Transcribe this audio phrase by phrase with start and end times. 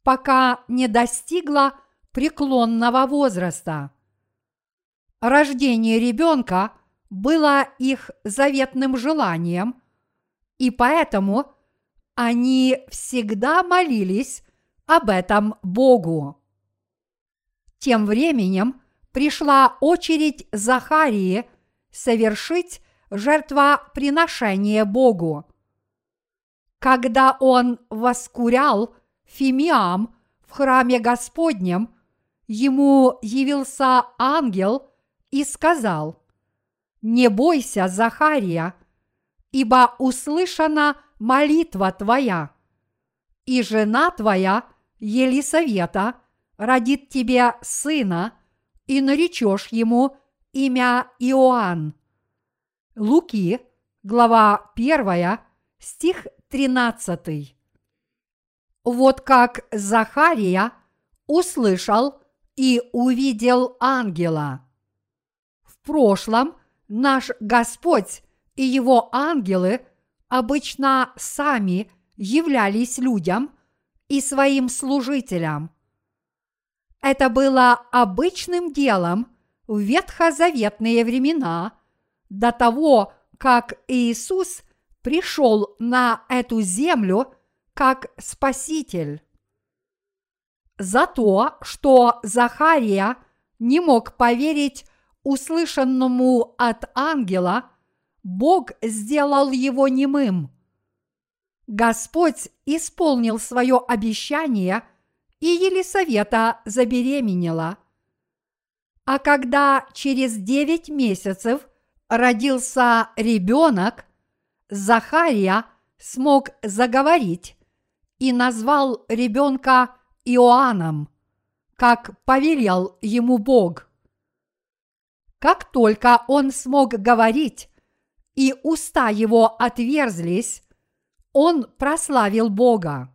[0.03, 1.73] пока не достигла
[2.13, 3.93] преклонного возраста.
[5.23, 6.73] Рождение ребенка
[7.09, 9.81] было их заветным желанием–
[10.59, 11.55] и поэтому
[12.15, 14.43] они всегда молились
[14.87, 16.41] об этом Богу.
[17.79, 18.81] Тем временем
[19.13, 21.49] пришла очередь Захарии
[21.91, 22.81] совершить
[23.11, 25.47] жертвоприношение Богу.
[26.79, 30.15] Когда он воскурял фимиам
[30.47, 31.95] в храме Господнем,
[32.47, 34.91] ему явился ангел
[35.31, 36.23] и сказал,
[37.03, 38.75] «Не бойся, Захария,
[39.55, 42.51] ибо услышана молитва твоя,
[43.47, 44.65] и жена твоя,
[44.99, 46.17] Елисавета,
[46.57, 48.37] родит тебе сына,
[48.89, 50.17] и наречешь ему
[50.53, 51.95] имя Иоанн.
[52.97, 53.61] Луки,
[54.03, 55.39] глава 1,
[55.79, 57.57] стих 13.
[58.83, 60.73] Вот как Захария
[61.29, 62.21] услышал
[62.57, 64.67] и увидел ангела.
[65.85, 66.57] прошлом
[66.89, 68.25] наш Господь
[68.57, 69.85] и его ангелы
[70.29, 73.51] обычно сами являлись людям
[74.09, 75.71] и своим служителям.
[77.01, 79.29] Это было обычным делом
[79.67, 81.73] в ветхозаветные времена
[82.31, 84.63] до того, как Иисус
[85.03, 87.35] пришел на эту землю
[87.75, 89.23] как Спаситель.
[90.79, 93.17] За то, что Захария
[93.59, 94.87] не мог поверить
[95.23, 97.71] услышанному от ангела,
[98.25, 100.51] Бог сделал его немым.
[101.67, 104.83] Господь исполнил свое обещание,
[105.41, 107.77] и Елисавета забеременела.
[109.05, 111.69] А когда через девять месяцев
[112.09, 114.07] родился ребенок,
[114.71, 115.67] Захария
[115.99, 117.59] смог заговорить
[118.19, 121.11] и назвал ребенка Иоанном,
[121.77, 123.91] как повелел ему Бог.
[125.39, 127.69] Как только он смог говорить,
[128.35, 130.63] и уста его отверзлись,
[131.33, 133.13] он прославил Бога.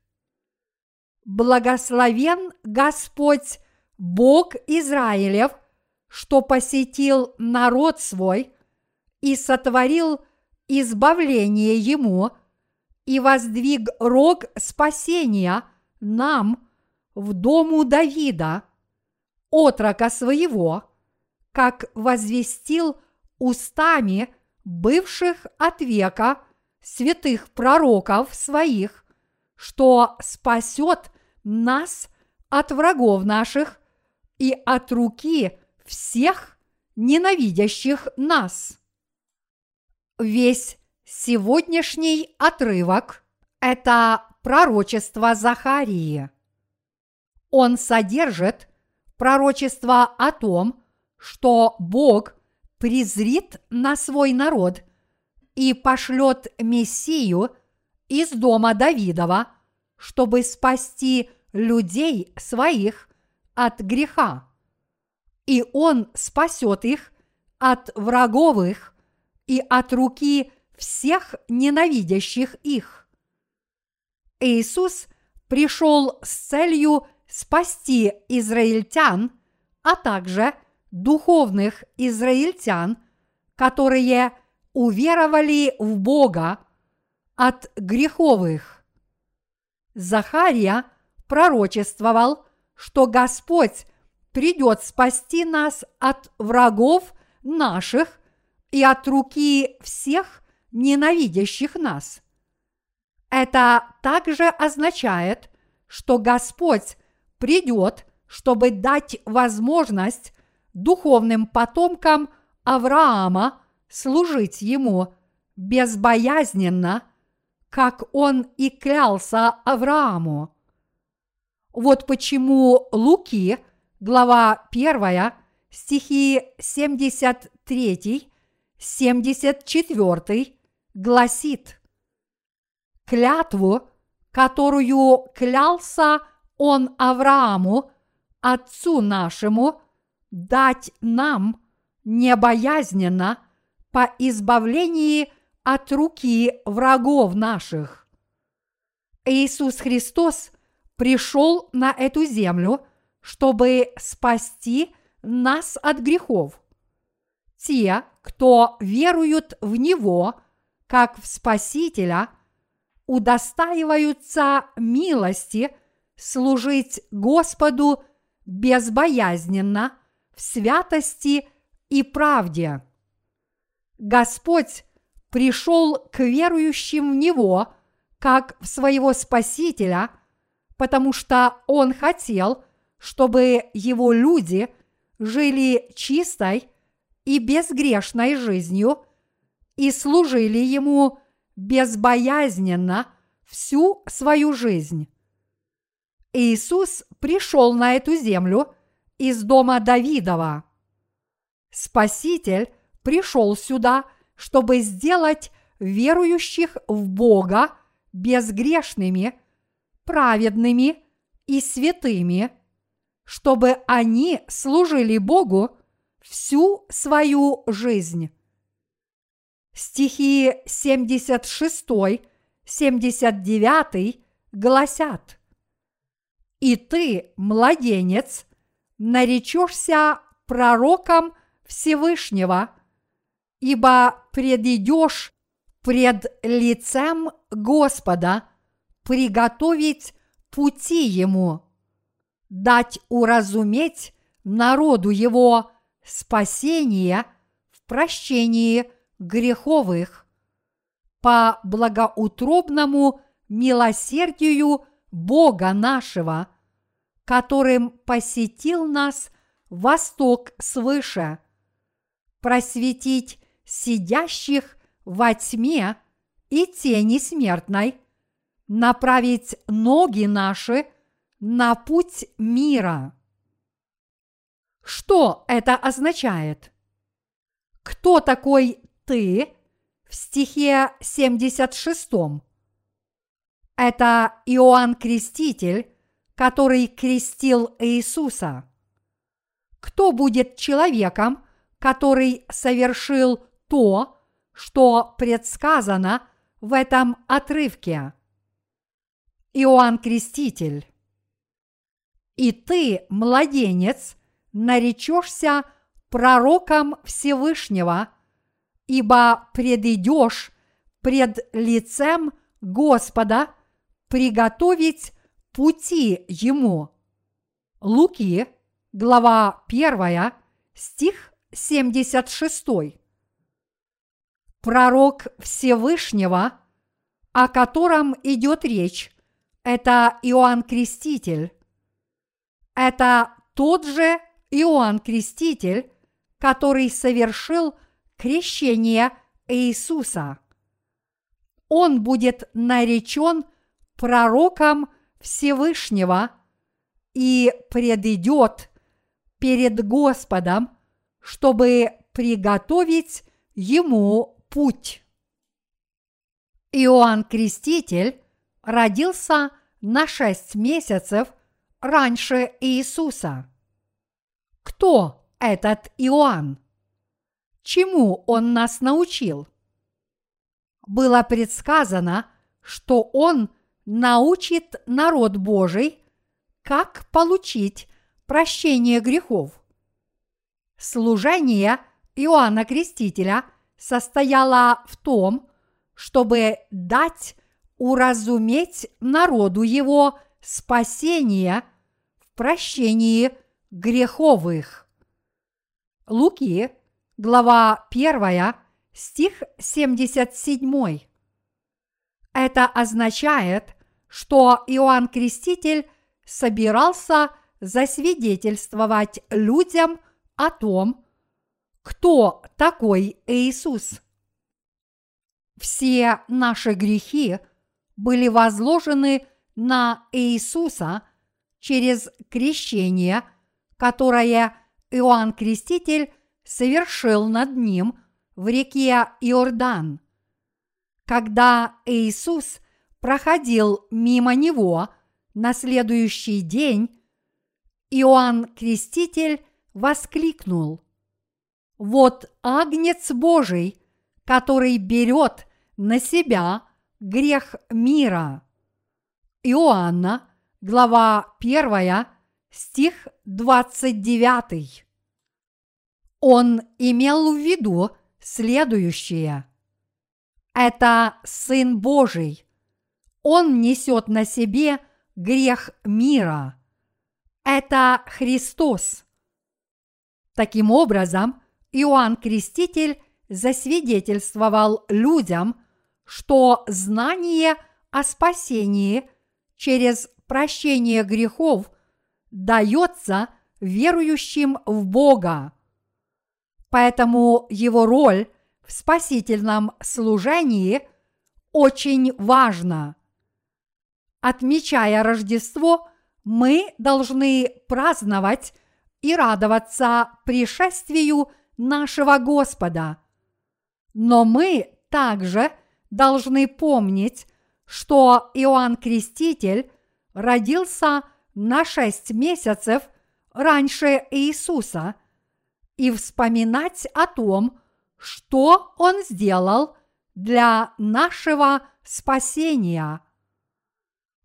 [1.26, 3.59] «Благословен Господь
[3.99, 5.52] Бог Израилев,
[6.09, 8.54] что посетил народ свой
[9.21, 10.25] и сотворил
[10.69, 12.31] избавление ему
[13.04, 15.64] и воздвиг рог спасения
[16.00, 16.66] нам
[17.14, 18.62] в дому Давида,
[19.50, 20.85] отрока своего,
[21.52, 22.97] как возвестил
[23.38, 26.41] устами бывших от века
[26.83, 29.05] святых пророков своих,
[29.57, 31.11] что спасет
[31.43, 32.09] нас
[32.49, 33.81] от врагов наших
[34.38, 36.59] и от руки всех
[36.97, 38.79] ненавидящих нас.
[40.19, 43.25] Весь сегодняшний отрывок–
[43.61, 46.31] это пророчество Захарии.
[47.50, 48.69] Он содержит
[49.17, 50.83] пророчество о том,
[51.17, 52.35] что Бог
[52.78, 54.83] презрит на свой народ
[55.54, 57.57] и пошлет Мессию
[58.09, 59.49] из дома Давидова,
[59.97, 63.09] чтобы спасти людей своих
[63.54, 64.49] от греха.
[65.47, 67.12] И Он спасет их
[67.59, 68.95] от враговых
[69.47, 73.09] и от руки всех ненавидящих их.
[74.40, 75.07] Иисус
[75.49, 79.33] пришел с целью спасти израильтян,
[79.83, 80.54] а также
[80.95, 82.99] духовных израильтян,
[83.57, 84.33] которые
[84.73, 86.61] уверовали в Бога
[87.35, 88.85] от греховых.
[89.95, 90.85] Захария
[91.27, 92.47] пророчествовал,
[92.77, 93.87] что Господь
[94.31, 98.21] придет спасти нас от врагов наших
[98.71, 102.23] и от руки всех ненавидящих нас.
[103.31, 105.51] Это также означает,
[105.89, 106.97] что Господь
[107.39, 110.34] придет, чтобы дать возможность
[110.75, 112.28] духовным потомкам
[112.64, 115.14] Авраама служить ему
[115.57, 117.04] безбоязненно,
[117.71, 120.54] как он и клялся Аврааму.
[121.73, 123.59] Вот почему Луки,
[124.00, 125.33] глава 1,
[125.71, 128.31] стихи 73,
[128.78, 130.54] 74
[130.95, 131.81] гласит
[133.04, 133.88] «Клятву,
[134.31, 136.21] которую клялся
[136.57, 137.90] он Аврааму,
[138.40, 139.81] отцу нашему,
[140.35, 141.62] дать нам
[142.03, 143.38] небоязненно
[143.93, 148.09] по избавлении от руки врагов наших.
[149.25, 150.50] Иисус Христос
[150.97, 152.85] пришел на эту землю,
[153.21, 156.61] чтобы спасти нас от грехов.
[157.57, 160.35] Те, кто веруют в Него,
[160.88, 162.29] как в Спасителя,
[163.07, 165.71] удостаиваются милости
[166.17, 168.03] служить Господу
[168.45, 169.97] безбоязненно,
[170.37, 171.49] в святости
[171.88, 172.83] и правде.
[173.99, 174.85] Господь
[175.31, 177.75] пришел к верующим в Него,
[178.19, 180.11] как в своего Спасителя,
[180.76, 182.64] потому что Он хотел,
[182.99, 184.69] чтобы Его люди
[185.19, 186.69] жили чистой
[187.25, 189.05] и безгрешной жизнью
[189.76, 191.19] и служили Ему
[191.57, 193.07] безбоязненно
[193.45, 195.09] всю свою жизнь.
[196.33, 198.75] Иисус пришел на эту землю
[199.28, 200.64] из дома Давидова.
[201.71, 204.04] Спаситель пришел сюда,
[204.37, 207.73] чтобы сделать верующих в Бога
[208.12, 209.35] безгрешными,
[210.04, 211.02] праведными
[211.47, 212.52] и святыми,
[213.25, 215.76] чтобы они служили Богу
[216.21, 218.31] всю свою жизнь.
[219.73, 221.87] Стихи 76,
[222.66, 224.21] 79
[224.52, 225.40] гласят
[226.61, 228.47] «И ты, младенец,
[228.99, 231.35] наречешься пророком
[231.65, 232.71] Всевышнего,
[233.61, 235.33] ибо предидешь
[235.83, 238.45] пред лицем Господа
[239.03, 240.15] приготовить
[240.51, 241.63] пути Ему,
[242.49, 245.73] дать уразуметь народу Его
[246.05, 247.25] спасение
[247.71, 250.27] в прощении греховых
[251.21, 256.49] по благоутробному милосердию Бога нашего,
[257.25, 259.31] которым посетил нас
[259.71, 261.38] восток свыше,
[262.40, 265.97] просветить сидящих во тьме
[266.50, 268.00] и тени смертной,
[268.69, 270.87] направить ноги наши
[271.40, 273.14] на путь мира.
[274.83, 276.73] Что это означает?
[277.83, 279.54] Кто такой ты
[280.09, 282.11] в стихе 76?
[283.76, 285.94] Это Иоанн Креститель,
[286.35, 288.64] который крестил Иисуса.
[289.81, 291.45] Кто будет человеком,
[291.79, 294.21] который совершил то,
[294.53, 296.23] что предсказано
[296.61, 298.14] в этом отрывке?
[299.53, 300.87] Иоанн Креститель.
[302.37, 304.17] И ты, младенец,
[304.53, 305.64] наречешься
[306.09, 308.09] пророком Всевышнего,
[308.87, 310.50] ибо предидешь
[311.00, 313.50] пред лицем Господа
[314.09, 315.13] приготовить
[315.54, 316.90] пути Ему.
[317.80, 318.49] Луки,
[318.92, 320.32] глава 1,
[320.75, 322.66] стих 76.
[324.61, 326.58] Пророк Всевышнего,
[327.32, 329.14] о котором идет речь,
[329.62, 331.52] это Иоанн Креститель.
[332.75, 334.18] Это тот же
[334.50, 335.92] Иоанн Креститель,
[336.38, 337.76] который совершил
[338.16, 339.12] крещение
[339.46, 340.38] Иисуса.
[341.68, 343.44] Он будет наречен
[343.96, 344.88] пророком
[345.25, 346.33] Всевышнего
[347.14, 348.71] и предидет
[349.38, 350.76] перед Господом,
[351.19, 355.02] чтобы приготовить ему путь.
[356.73, 358.21] Иоанн Креститель
[358.61, 359.50] родился
[359.81, 361.33] на шесть месяцев
[361.81, 363.50] раньше Иисуса.
[364.62, 366.59] Кто этот Иоанн?
[367.62, 369.49] Чему он нас научил?
[370.87, 372.26] Было предсказано,
[372.61, 373.49] что он
[373.87, 375.99] научит народ Божий,
[376.62, 377.88] как получить
[378.26, 379.53] прощение грехов.
[380.76, 381.81] Служение
[382.17, 383.45] Иоанна Крестителя
[383.76, 385.49] состояла в том,
[385.95, 387.37] чтобы дать
[387.76, 391.62] уразуметь народу его спасение
[392.19, 393.33] в прощении
[393.71, 394.87] греховых.
[396.07, 396.71] Луки,
[397.17, 398.55] глава 1,
[398.93, 401.13] стих 77.
[402.35, 403.75] Это означает,
[404.09, 405.88] что Иоанн Креститель
[406.26, 410.00] собирался засвидетельствовать людям
[410.37, 411.05] о том,
[411.83, 414.03] кто такой Иисус.
[415.59, 417.38] Все наши грехи
[417.97, 421.03] были возложены на Иисуса
[421.61, 423.23] через крещение,
[423.76, 424.57] которое
[424.91, 426.12] Иоанн Креститель
[426.43, 427.99] совершил над ним
[428.35, 430.00] в реке Иордан.
[431.06, 432.61] Когда Иисус
[433.00, 434.88] проходил мимо него
[435.34, 436.99] на следующий день,
[437.90, 439.44] Иоанн Креститель
[439.75, 440.82] воскликнул
[441.76, 443.78] «Вот Агнец Божий,
[444.25, 445.46] который берет
[445.76, 446.62] на себя
[447.00, 448.42] грех мира».
[449.42, 450.26] Иоанна,
[450.62, 452.06] глава 1,
[452.50, 454.87] стих 29.
[456.20, 459.46] Он имел в виду следующее.
[460.54, 462.46] Это Сын Божий.
[463.23, 464.78] Он несет на себе
[465.16, 466.56] грех мира.
[467.44, 469.04] Это Христос.
[470.34, 471.42] Таким образом,
[471.73, 475.61] Иоанн Креститель засвидетельствовал людям,
[476.04, 477.56] что знание
[477.90, 479.08] о спасении
[479.56, 481.70] через прощение грехов
[482.30, 483.28] дается
[483.61, 485.52] верующим в Бога.
[486.70, 488.28] Поэтому его роль
[488.66, 490.88] в спасительном служении
[491.52, 492.97] очень важна.
[494.21, 495.88] Отмечая Рождество,
[496.25, 498.54] мы должны праздновать
[499.02, 502.99] и радоваться пришествию нашего Господа.
[503.93, 505.52] Но мы также
[505.91, 507.26] должны помнить,
[507.67, 509.71] что Иоанн Креститель
[510.15, 511.02] родился
[511.34, 512.89] на шесть месяцев
[513.32, 514.95] раньше Иисуса
[515.76, 517.58] и вспоминать о том,
[518.04, 519.76] что Он сделал
[520.14, 523.00] для нашего спасения.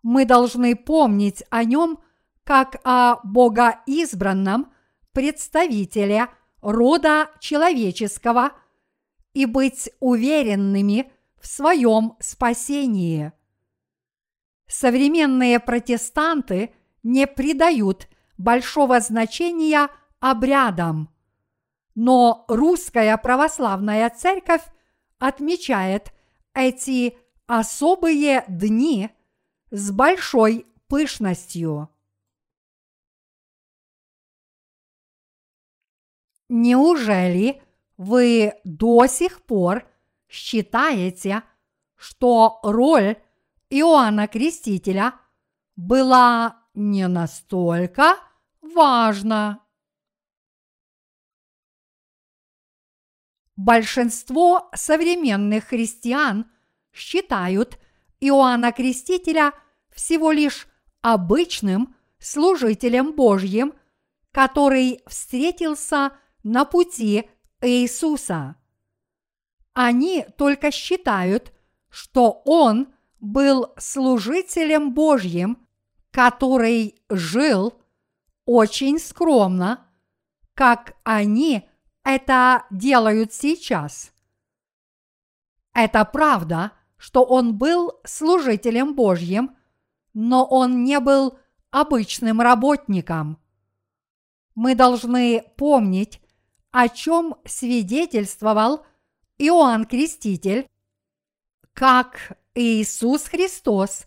[0.01, 1.99] Мы должны помнить о нем
[2.43, 4.73] как о богоизбранном
[5.11, 6.27] представителе
[6.61, 8.51] рода человеческого
[9.33, 13.31] и быть уверенными в своем спасении.
[14.67, 19.89] Современные протестанты не придают большого значения
[20.19, 21.13] обрядам,
[22.01, 24.61] но русская православная церковь
[25.17, 26.13] отмечает
[26.53, 29.09] эти особые дни
[29.69, 31.89] с большой пышностью.
[36.47, 37.61] Неужели
[37.97, 39.85] вы до сих пор
[40.29, 41.43] считаете,
[41.97, 43.17] что роль
[43.69, 45.15] Иоанна Крестителя
[45.75, 48.15] была не настолько
[48.61, 49.68] важна?
[53.61, 56.49] Большинство современных христиан
[56.93, 57.77] считают
[58.21, 59.51] Иоанна Крестителя
[59.89, 60.65] всего лишь
[61.01, 63.73] обычным служителем Божьим,
[64.31, 68.55] который встретился на пути Иисуса.
[69.73, 71.51] Они только считают,
[71.89, 75.67] что Он был служителем Божьим,
[76.11, 77.73] который жил
[78.45, 79.85] очень скромно,
[80.53, 81.68] как они
[82.15, 84.11] это делают сейчас.
[85.73, 89.55] Это правда, что он был служителем Божьим,
[90.13, 91.37] но он не был
[91.71, 93.37] обычным работником.
[94.55, 96.21] Мы должны помнить,
[96.71, 98.85] о чем свидетельствовал
[99.37, 100.67] Иоанн Креститель,
[101.73, 104.05] как Иисус Христос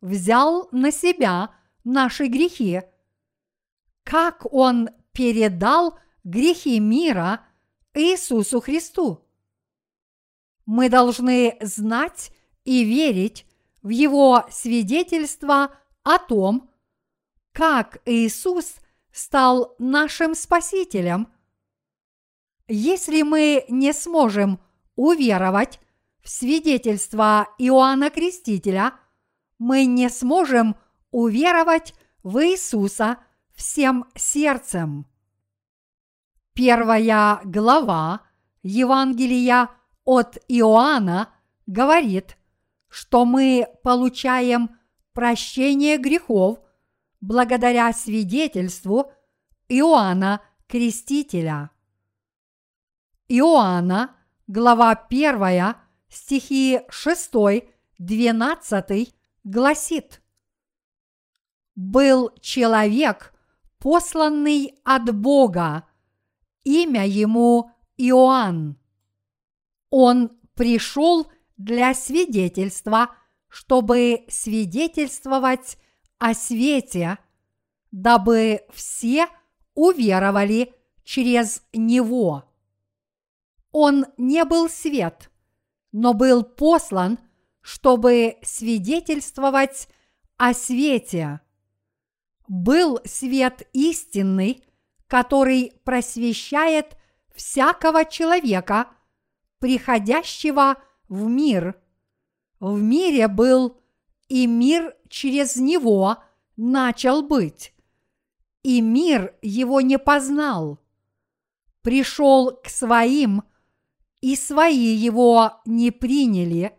[0.00, 2.82] взял на себя наши грехи,
[4.02, 7.44] как Он передал грехи мира
[7.94, 9.26] Иисусу Христу.
[10.64, 12.32] Мы должны знать
[12.64, 13.46] и верить
[13.82, 16.70] в Его свидетельство о том,
[17.52, 18.76] как Иисус
[19.12, 21.28] стал нашим Спасителем.
[22.68, 24.60] Если мы не сможем
[24.94, 25.80] уверовать
[26.22, 28.94] в свидетельство Иоанна Крестителя,
[29.58, 30.76] мы не сможем
[31.10, 33.18] уверовать в Иисуса
[33.54, 35.11] всем сердцем.
[36.54, 38.20] Первая глава
[38.62, 39.70] Евангелия
[40.04, 41.32] от Иоанна
[41.66, 42.36] говорит,
[42.88, 44.76] что мы получаем
[45.14, 46.58] прощение грехов
[47.22, 49.12] благодаря свидетельству
[49.68, 51.70] Иоанна Крестителя.
[53.28, 54.14] Иоанна
[54.46, 55.74] глава 1,
[56.10, 57.32] стихи 6,
[57.98, 60.22] 12 гласит
[61.74, 63.32] «Был человек,
[63.78, 65.86] посланный от Бога,
[66.64, 68.78] имя ему Иоанн.
[69.90, 73.14] Он пришел для свидетельства,
[73.48, 75.78] чтобы свидетельствовать
[76.18, 77.18] о свете,
[77.90, 79.26] дабы все
[79.74, 82.44] уверовали через него.
[83.70, 85.30] Он не был свет,
[85.92, 87.18] но был послан,
[87.60, 89.88] чтобы свидетельствовать
[90.36, 91.40] о свете.
[92.48, 94.64] Был свет истинный,
[95.12, 96.96] который просвещает
[97.34, 98.86] всякого человека,
[99.58, 101.78] приходящего в мир.
[102.60, 103.76] В мире был,
[104.28, 106.16] и мир через него
[106.56, 107.74] начал быть,
[108.62, 110.78] и мир его не познал.
[111.82, 113.42] Пришел к своим,
[114.22, 116.72] и свои его не приняли,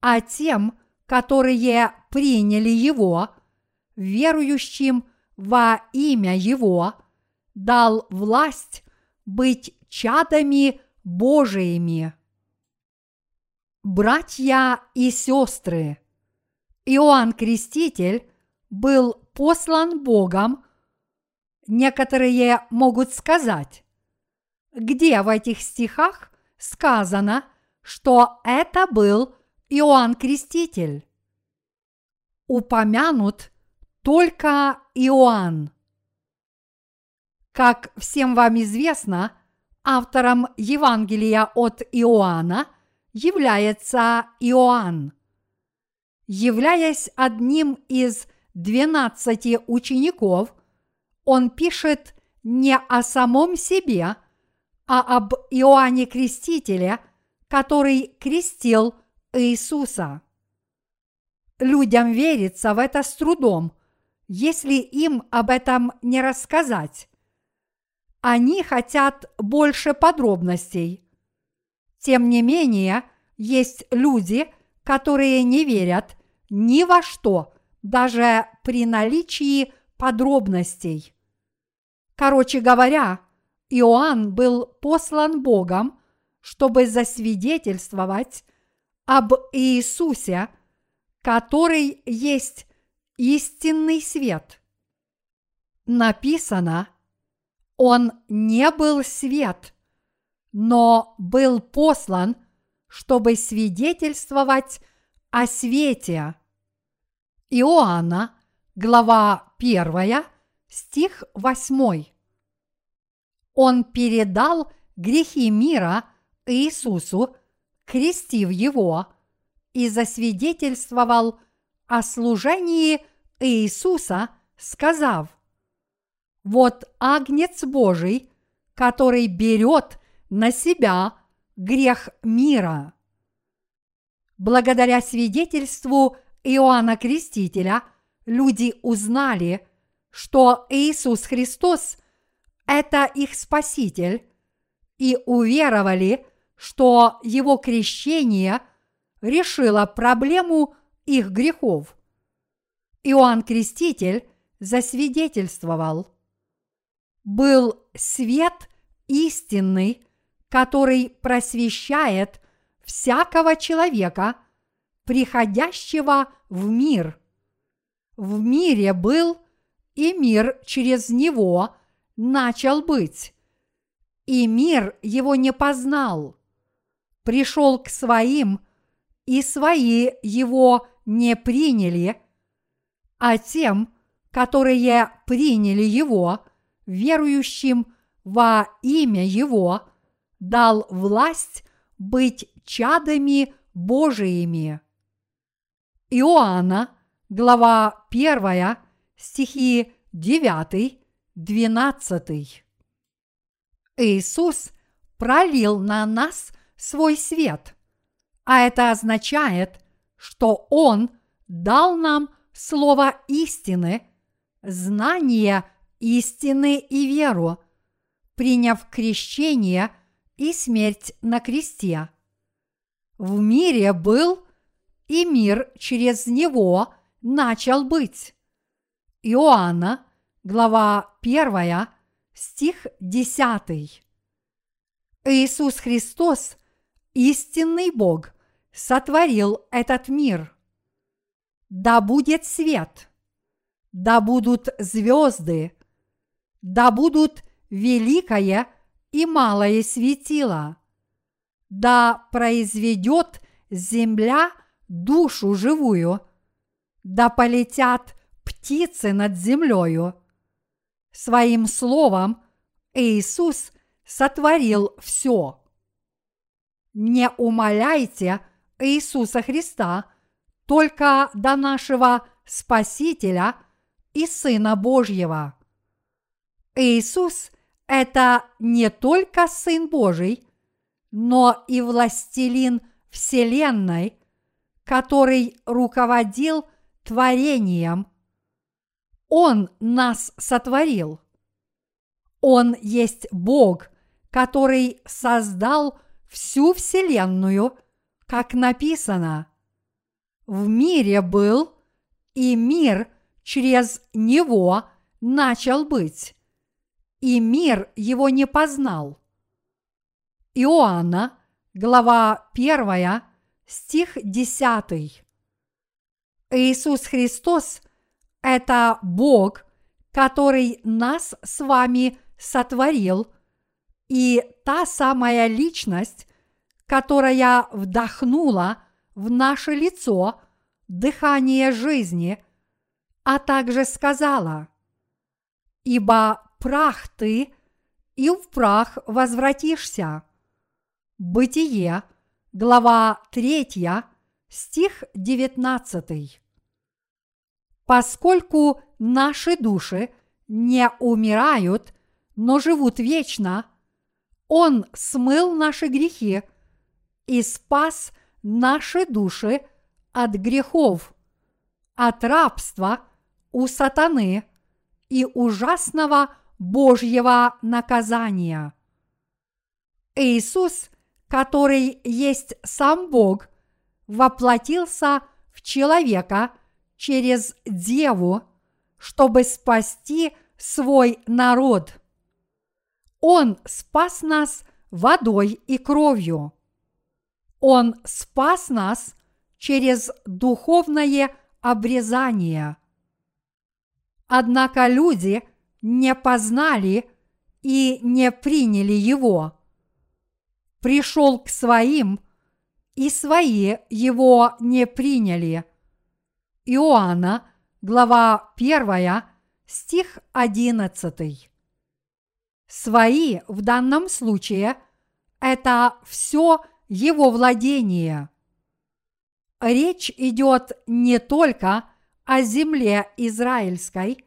[0.00, 3.28] а тем, которые приняли его,
[3.94, 5.04] верующим
[5.36, 6.94] во имя его,
[7.64, 8.84] дал власть
[9.26, 12.14] быть чадами Божиими.
[13.82, 15.98] Братья и сестры,
[16.84, 18.30] Иоанн Креститель
[18.68, 20.64] был послан Богом,
[21.66, 23.84] некоторые могут сказать,
[24.72, 27.44] где в этих стихах сказано,
[27.82, 29.34] что это был
[29.68, 31.06] Иоанн Креститель?
[32.46, 33.50] Упомянут
[34.02, 35.70] только Иоанн.
[37.52, 39.32] Как всем вам известно,
[39.82, 42.68] автором Евангелия от Иоанна
[43.12, 45.12] является Иоанн.
[46.26, 50.54] Являясь одним из двенадцати учеников,
[51.24, 54.16] он пишет не о самом себе,
[54.86, 57.00] а об Иоанне Крестителе,
[57.48, 58.94] который крестил
[59.32, 60.22] Иисуса.
[61.58, 63.72] Людям верится в это с трудом,
[64.28, 67.09] если им об этом не рассказать.
[68.20, 71.02] Они хотят больше подробностей.
[71.98, 73.04] Тем не менее,
[73.36, 74.52] есть люди,
[74.84, 76.16] которые не верят
[76.50, 81.14] ни во что, даже при наличии подробностей.
[82.14, 83.20] Короче говоря,
[83.70, 85.98] Иоанн был послан Богом,
[86.40, 88.44] чтобы засвидетельствовать
[89.06, 90.48] об Иисусе,
[91.22, 92.66] который есть
[93.16, 94.60] истинный свет.
[95.86, 96.88] Написано–
[97.82, 99.72] он не был свет,
[100.52, 102.36] но был послан,
[102.88, 104.82] чтобы свидетельствовать
[105.30, 106.34] о свете.
[107.48, 108.34] Иоанна,
[108.74, 110.24] глава 1,
[110.68, 112.04] стих 8.
[113.54, 116.04] Он передал грехи мира
[116.44, 117.34] Иисусу,
[117.86, 119.06] крестив его,
[119.72, 121.40] и засвидетельствовал
[121.86, 123.00] о служении
[123.38, 125.34] Иисуса, сказав–
[126.44, 128.30] вот Агнец Божий,
[128.74, 129.98] который берет
[130.30, 131.14] на себя
[131.56, 132.94] грех мира.
[134.38, 137.84] Благодаря свидетельству Иоанна Крестителя
[138.24, 139.66] люди узнали,
[140.10, 141.98] что Иисус Христос–
[142.66, 144.26] это их Спаситель,
[144.96, 146.26] и уверовали,
[146.56, 148.60] что Его крещение
[149.22, 150.74] решило проблему
[151.06, 151.96] их грехов.
[153.02, 156.14] Иоанн Креститель засвидетельствовал–
[157.24, 158.68] был свет
[159.08, 160.04] истинный,
[160.48, 162.40] который просвещает
[162.84, 164.36] всякого человека,
[165.04, 167.18] приходящего в мир.
[168.16, 169.38] В мире был,
[169.94, 171.74] и мир через него
[172.16, 173.34] начал быть,
[174.26, 176.36] и мир его не познал.
[177.22, 178.60] Пришел к своим,
[179.26, 182.20] и свои его не приняли,
[183.18, 183.92] а тем,
[184.30, 186.44] которые приняли его–
[186.86, 189.88] верующим во имя Его
[190.38, 191.64] дал власть
[191.98, 194.80] быть чадами Божиими.
[196.10, 196.90] Иоанна,
[197.28, 198.76] глава 1,
[199.16, 200.98] стихи 9,
[201.34, 202.64] 12.
[203.96, 204.70] Иисус
[205.18, 207.76] пролил на нас свой свет,
[208.44, 209.78] а это означает,
[210.16, 211.10] что Он
[211.46, 214.02] дал нам слово истины,
[214.62, 215.64] знание
[216.00, 217.62] истины и веру,
[218.34, 219.94] приняв крещение
[220.36, 222.08] и смерть на кресте.
[223.18, 224.44] В мире был,
[225.06, 228.34] и мир через него начал быть.
[229.22, 230.06] Иоанна,
[230.42, 231.86] глава 1,
[232.32, 234.02] стих 10.
[235.24, 236.56] Иисус Христос,
[237.12, 238.32] истинный Бог,
[238.72, 240.56] сотворил этот мир.
[241.68, 243.10] Да будет свет,
[243.92, 245.76] да будут звезды,
[246.62, 248.68] да будут великое
[249.12, 250.76] и малое светило,
[251.68, 254.50] да произведет земля
[254.88, 256.20] душу живую,
[257.02, 260.14] да полетят птицы над землею.
[261.12, 262.42] Своим словом
[262.92, 263.72] Иисус
[264.04, 265.60] сотворил все.
[266.92, 268.40] Не умоляйте
[268.78, 270.06] Иисуса Христа
[270.66, 273.56] только до нашего Спасителя
[274.12, 275.59] и Сына Божьего.
[276.74, 277.50] Иисус–
[277.86, 280.46] это не только Сын Божий,
[281.10, 282.80] но и властелин
[283.10, 284.16] Вселенной,
[284.84, 286.66] который руководил
[287.02, 288.06] творением.
[289.28, 291.20] Он нас сотворил.
[292.40, 293.90] Он есть Бог,
[294.30, 297.76] который создал всю Вселенную,
[298.26, 299.46] как написано.
[300.46, 301.74] В мире был,
[302.34, 303.08] и мир
[303.42, 304.84] через него
[305.20, 306.36] начал быть,
[307.20, 309.20] и мир его не познал.
[310.54, 311.38] Иоанна,
[311.74, 313.22] глава 1,
[313.66, 315.24] стих 10.
[316.50, 317.82] Иисус Христос–
[318.42, 319.64] это Бог,
[320.12, 323.32] который нас с вами сотворил,
[324.08, 326.26] и та самая личность,
[326.86, 328.82] которая вдохнула
[329.14, 330.40] в наше лицо
[330.88, 332.42] дыхание жизни,
[333.22, 334.66] а также сказала,
[335.84, 337.52] «Ибо прах ты,
[338.14, 340.22] и в прах возвратишься».
[341.18, 342.02] Бытие,
[342.52, 343.66] глава 3,
[344.48, 346.40] стих 19.
[347.84, 350.10] Поскольку наши души
[350.48, 351.92] не умирают,
[352.36, 353.66] но живут вечно,
[354.48, 356.42] Он смыл наши грехи
[357.26, 359.60] и спас наши души
[360.12, 361.14] от грехов,
[361.94, 363.00] от рабства
[363.52, 364.44] у сатаны
[365.08, 368.74] и ужасного Божьего наказания.
[370.14, 370.90] Иисус,
[371.26, 373.48] который есть сам Бог,
[374.06, 376.52] воплотился в человека
[376.96, 378.42] через Деву,
[378.98, 381.98] чтобы спасти свой народ.
[383.20, 386.52] Он спас нас водой и кровью.
[387.60, 389.14] Он спас нас
[389.56, 392.76] через духовное обрезание.
[394.28, 395.42] Однако люди
[395.82, 397.10] не познали
[397.62, 399.58] и не приняли его.
[400.80, 402.20] Пришел к своим–
[403.00, 405.64] и свои его не приняли.
[406.66, 409.22] Иоанна, глава 1,
[409.66, 411.50] стих 11.
[412.66, 414.76] Свои в данном случае–
[415.40, 418.28] это все его владение.
[419.60, 421.84] Речь идет не только
[422.26, 424.26] о земле израильской,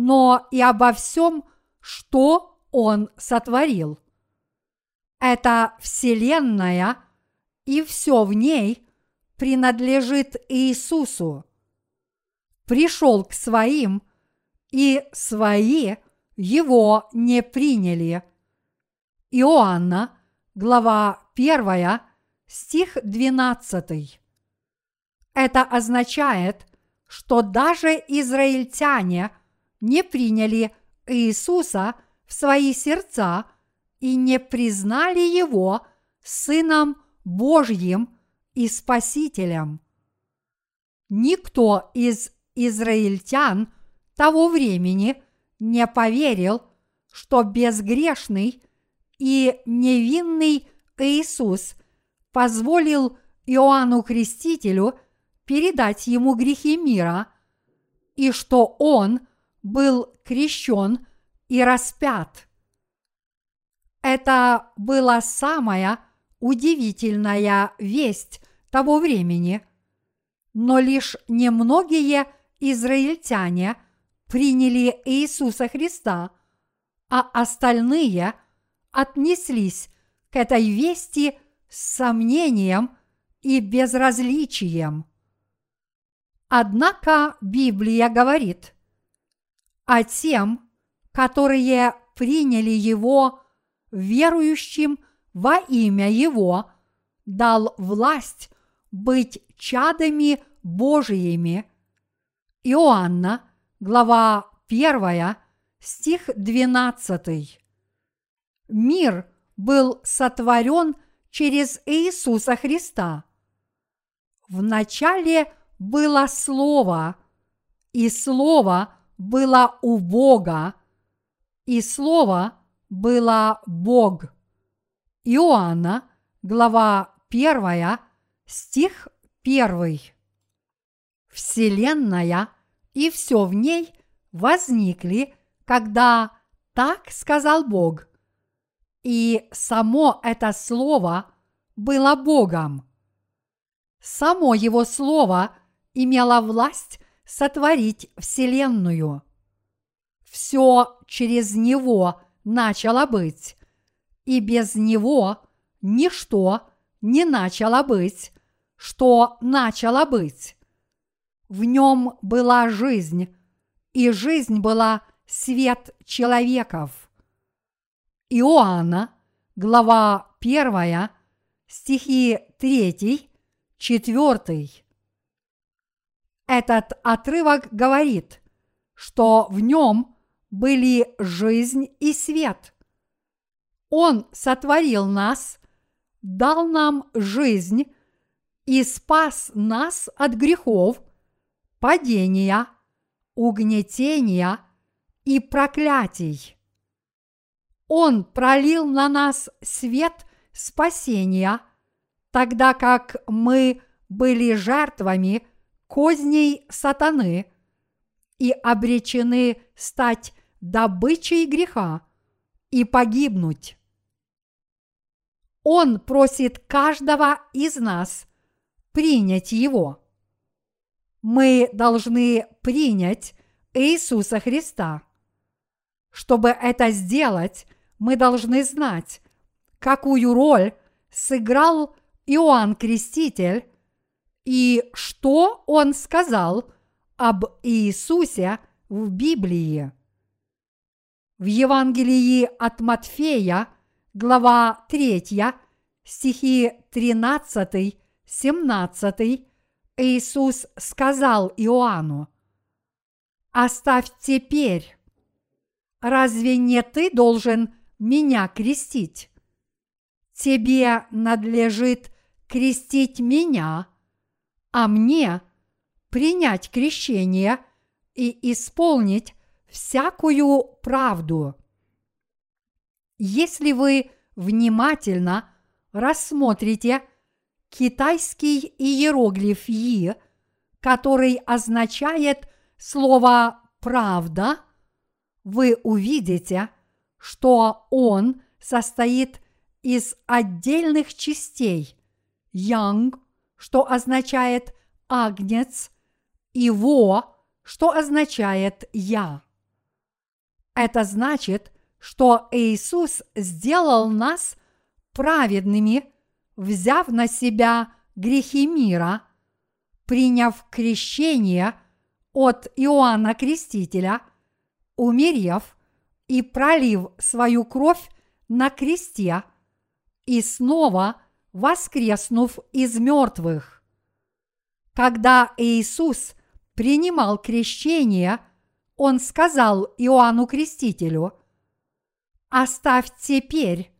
[0.00, 1.44] но и обо всем,
[1.80, 3.98] что он сотворил.
[5.18, 6.98] Это вселенная–
[7.68, 8.88] и все в ней
[9.36, 11.44] принадлежит Иисусу.
[12.64, 14.02] Пришел к своим,
[14.70, 15.96] и свои
[16.34, 18.22] его не приняли.
[19.30, 20.18] Иоанна,
[20.54, 22.00] глава 1,
[22.46, 24.18] стих 12.
[25.34, 26.66] Это означает,
[27.06, 29.30] что даже израильтяне
[29.80, 30.72] не приняли
[31.06, 31.94] Иисуса
[32.26, 33.46] в свои сердца
[34.00, 35.86] и не признали его
[36.22, 38.18] сыном Божьим
[38.54, 39.80] и Спасителем.
[41.08, 43.72] Никто из израильтян
[44.14, 45.22] того времени
[45.58, 46.62] не поверил,
[47.10, 48.62] что безгрешный
[49.18, 51.74] и невинный Иисус
[52.32, 54.98] позволил Иоанну Крестителю
[55.44, 57.28] передать ему грехи мира,
[58.16, 59.20] и что он
[59.62, 61.06] был крещен
[61.48, 62.48] и распят.
[64.02, 66.00] Это была самая
[66.40, 68.40] удивительная весть
[68.70, 69.66] того времени,
[70.54, 72.26] но лишь немногие
[72.60, 73.76] израильтяне
[74.26, 76.30] приняли Иисуса Христа,
[77.08, 78.34] а остальные
[78.92, 79.88] отнеслись
[80.30, 82.96] к этой вести с сомнением
[83.42, 85.06] и безразличием.
[86.48, 88.74] Однако Библия говорит,
[89.88, 90.70] а тем,
[91.12, 93.40] которые приняли Его
[93.90, 94.98] верующим
[95.32, 96.70] во имя Его
[97.24, 98.50] дал власть
[98.90, 101.64] быть чадами Божиими.
[102.62, 105.36] Иоанна, глава 1,
[105.80, 107.58] стих 12.
[108.68, 110.96] Мир был сотворен
[111.30, 113.24] через Иисуса Христа.
[114.50, 117.16] Вначале было Слово,
[117.94, 120.74] и Слово было у Бога,
[121.66, 122.54] и Слово
[122.88, 124.32] было Бог.
[125.24, 126.08] Иоанна,
[126.42, 127.98] глава 1,
[128.46, 129.08] стих
[129.44, 130.00] 1.
[131.28, 132.48] Вселенная
[132.94, 133.92] и все в ней
[134.32, 136.32] возникли, когда
[136.72, 138.08] так сказал Бог.
[139.02, 141.30] И само это слово
[141.76, 142.88] было Богом.
[144.00, 145.54] Само его слово
[145.92, 149.22] имело власть сотворить Вселенную.
[150.24, 153.56] Все через него начало быть,
[154.24, 155.42] и без него
[155.82, 156.68] ничто
[157.02, 158.32] не начало быть,
[158.76, 160.56] что начало быть.
[161.48, 163.34] В нем была жизнь,
[163.92, 167.10] и жизнь была свет человеков.
[168.30, 169.10] Иоанна,
[169.54, 171.10] глава 1,
[171.66, 173.30] стихи 3,
[173.76, 174.87] 4.
[176.48, 178.40] Этот отрывок говорит,
[178.94, 180.16] что в нем
[180.50, 182.74] были жизнь и свет.
[183.90, 185.60] Он сотворил нас,
[186.22, 187.94] дал нам жизнь
[188.64, 191.02] и спас нас от грехов,
[191.80, 192.66] падения,
[193.34, 194.60] угнетения
[195.26, 196.56] и проклятий.
[197.88, 201.60] Он пролил на нас свет спасения,
[202.30, 205.46] тогда как мы были жертвами
[205.88, 207.46] козней сатаны
[208.38, 212.06] и обречены стать добычей греха
[212.70, 213.76] и погибнуть.
[215.64, 218.26] Он просит каждого из нас
[218.92, 220.04] принять Его.
[221.20, 223.34] Мы должны принять
[223.74, 225.02] Иисуса Христа.
[226.10, 227.66] Чтобы это сделать,
[227.98, 229.20] мы должны знать,
[229.78, 230.74] какую роль
[231.10, 231.96] сыграл
[232.26, 233.68] Иоанн Креститель
[234.48, 236.72] и что он сказал
[237.18, 238.58] об Иисусе
[238.88, 239.92] в Библии.
[241.36, 243.68] В Евангелии от Матфея,
[244.14, 245.52] глава 3,
[246.02, 249.44] стихи 13-17,
[249.98, 252.30] Иисус сказал Иоанну,
[253.52, 254.96] «Оставь теперь,
[256.00, 259.30] разве не ты должен меня крестить?
[260.32, 262.10] Тебе надлежит
[262.46, 263.88] крестить меня,
[264.72, 265.40] а мне
[266.10, 267.58] принять крещение
[268.14, 269.34] и исполнить
[269.66, 271.56] всякую правду.
[273.18, 275.50] Если вы внимательно
[275.92, 277.02] рассмотрите
[277.68, 280.12] китайский иероглиф «и»,
[280.80, 284.60] который означает слово «правда»,
[285.44, 286.70] вы увидите,
[287.18, 289.40] что он состоит
[289.82, 291.96] из отдельных частей
[292.52, 293.18] «янг»,
[293.58, 294.74] что означает
[295.08, 295.90] «агнец»,
[296.54, 299.42] и «во», что означает «я».
[300.74, 304.56] Это значит, что Иисус сделал нас
[305.12, 306.10] праведными,
[306.56, 309.22] взяв на себя грехи мира,
[310.06, 311.74] приняв крещение
[312.32, 314.22] от Иоанна Крестителя,
[314.96, 315.76] умерев
[316.28, 318.08] и пролив свою кровь
[318.48, 319.42] на кресте
[320.26, 321.20] и снова
[321.52, 323.82] воскреснув из мертвых.
[324.94, 326.34] Когда Иисус
[326.74, 328.40] принимал крещение–
[328.98, 331.32] он сказал Иоанну Крестителю,
[332.50, 333.92] «Оставь теперь,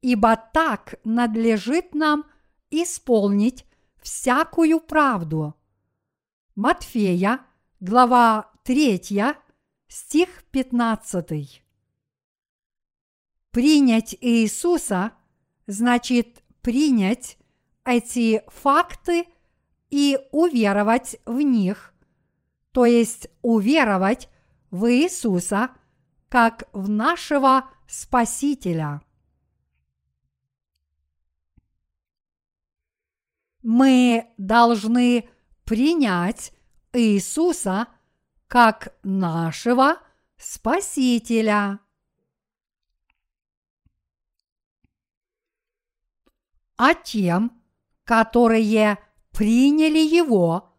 [0.00, 2.24] ибо так надлежит нам
[2.70, 3.66] исполнить
[4.00, 5.54] всякую правду».
[6.54, 7.44] Матфея,
[7.80, 9.36] глава 3,
[9.88, 11.62] стих 15.
[13.50, 15.12] Принять Иисуса
[15.66, 17.38] значит принять
[17.84, 19.26] эти факты
[19.90, 21.92] и уверовать в них,
[22.72, 24.28] то есть уверовать
[24.70, 25.70] в Иисуса
[26.28, 29.02] как в нашего Спасителя.
[33.62, 35.28] Мы должны
[35.64, 36.52] принять
[36.92, 37.88] Иисуса
[38.46, 39.98] как нашего
[40.36, 41.80] Спасителя.
[46.82, 47.60] А тем,
[48.04, 48.96] которые
[49.32, 50.74] приняли Его,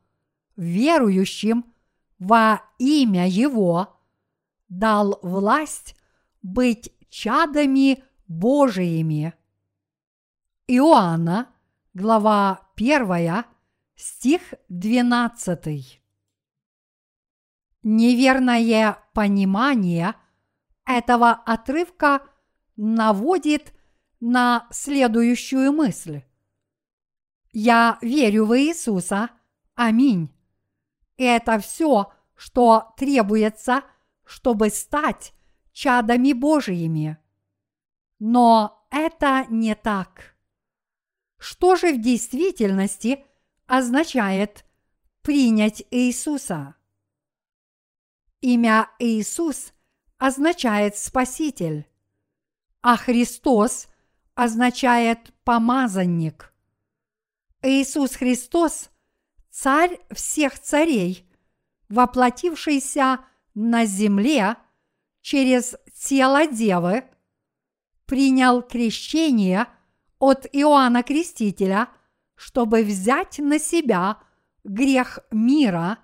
[0.56, 1.64] верующим
[2.18, 4.00] во имя Его
[4.68, 5.96] дал власть
[6.42, 9.36] быть чадами Божиими.
[10.66, 11.50] Иоанна,
[11.94, 13.46] глава 1,
[13.96, 16.02] стих 12.
[17.84, 20.16] Неверное понимание
[20.84, 22.24] этого отрывка
[22.76, 23.76] наводит
[24.22, 26.22] на следующую мысль.
[27.52, 29.30] Я верю в Иисуса.
[29.76, 30.30] Аминь.
[31.18, 33.84] Это все, что требуется,
[34.24, 35.34] чтобы стать
[35.74, 37.18] чадами Божиими.
[38.20, 40.36] Но это не так.
[41.38, 43.26] Что же в действительности
[43.66, 44.64] означает
[45.24, 46.76] принять Иисуса?
[48.42, 49.74] Имя Иисус
[50.18, 51.88] означает Спаситель,
[52.82, 53.88] а Христос
[54.36, 56.54] означает помазанник.
[57.62, 58.90] Иисус Христос–
[59.52, 61.30] царь всех царей,
[61.90, 63.20] воплотившийся
[63.54, 64.56] на земле
[65.22, 67.04] через тело Девы,
[68.06, 69.68] принял крещение
[70.20, 71.90] от Иоанна Крестителя,
[72.36, 74.18] чтобы взять на себя
[74.64, 76.00] грех мира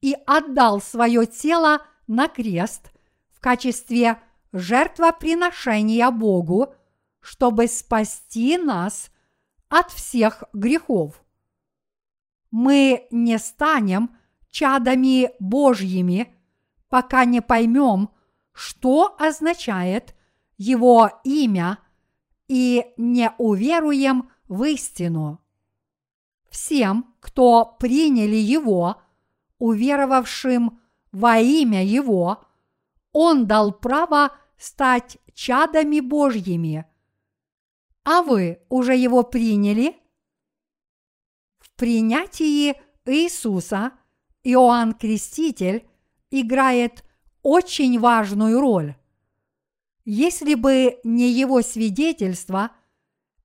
[0.00, 2.92] и отдал свое тело на крест
[3.30, 4.22] в качестве
[4.52, 6.74] жертвоприношения Богу,
[7.20, 9.10] чтобы спасти нас
[9.68, 11.22] от всех грехов.
[12.50, 14.16] Мы не станем
[14.50, 16.34] чадами Божьими,
[16.88, 18.10] пока не поймем,
[18.52, 20.14] что означает
[20.56, 21.78] Его имя
[22.48, 25.40] и не уверуем в истину.
[26.50, 29.00] Всем, кто приняли Его,
[29.58, 30.80] уверовавшим
[31.12, 32.42] во имя Его,
[33.12, 36.89] Он дал право стать чадами Божьими.
[38.04, 39.96] А вы уже Его приняли?
[41.58, 42.74] В принятии
[43.06, 43.92] Иисуса
[44.44, 45.88] Иоанн Креститель
[46.30, 47.04] играет
[47.42, 48.94] очень важную роль.
[50.04, 52.70] Если бы не его свидетельство,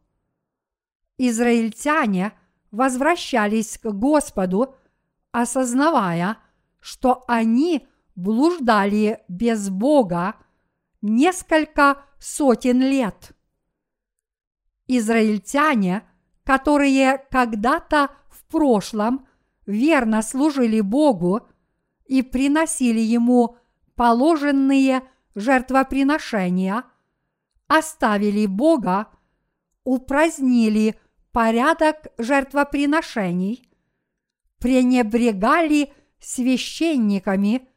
[1.16, 2.32] Израильтяне
[2.70, 4.74] возвращались к Господу,
[5.32, 6.38] осознавая,
[6.80, 10.34] что они блуждали без Бога
[11.00, 13.32] несколько сотен лет.
[14.86, 16.02] Израильтяне,
[16.44, 19.26] которые когда-то в прошлом
[19.66, 21.46] верно служили Богу
[22.06, 23.56] и приносили Ему
[23.94, 25.02] положенные
[25.34, 26.84] жертвоприношения,
[27.66, 29.08] оставили Бога,
[29.84, 30.98] упразднили
[31.32, 33.68] порядок жертвоприношений,
[34.58, 37.68] пренебрегали священниками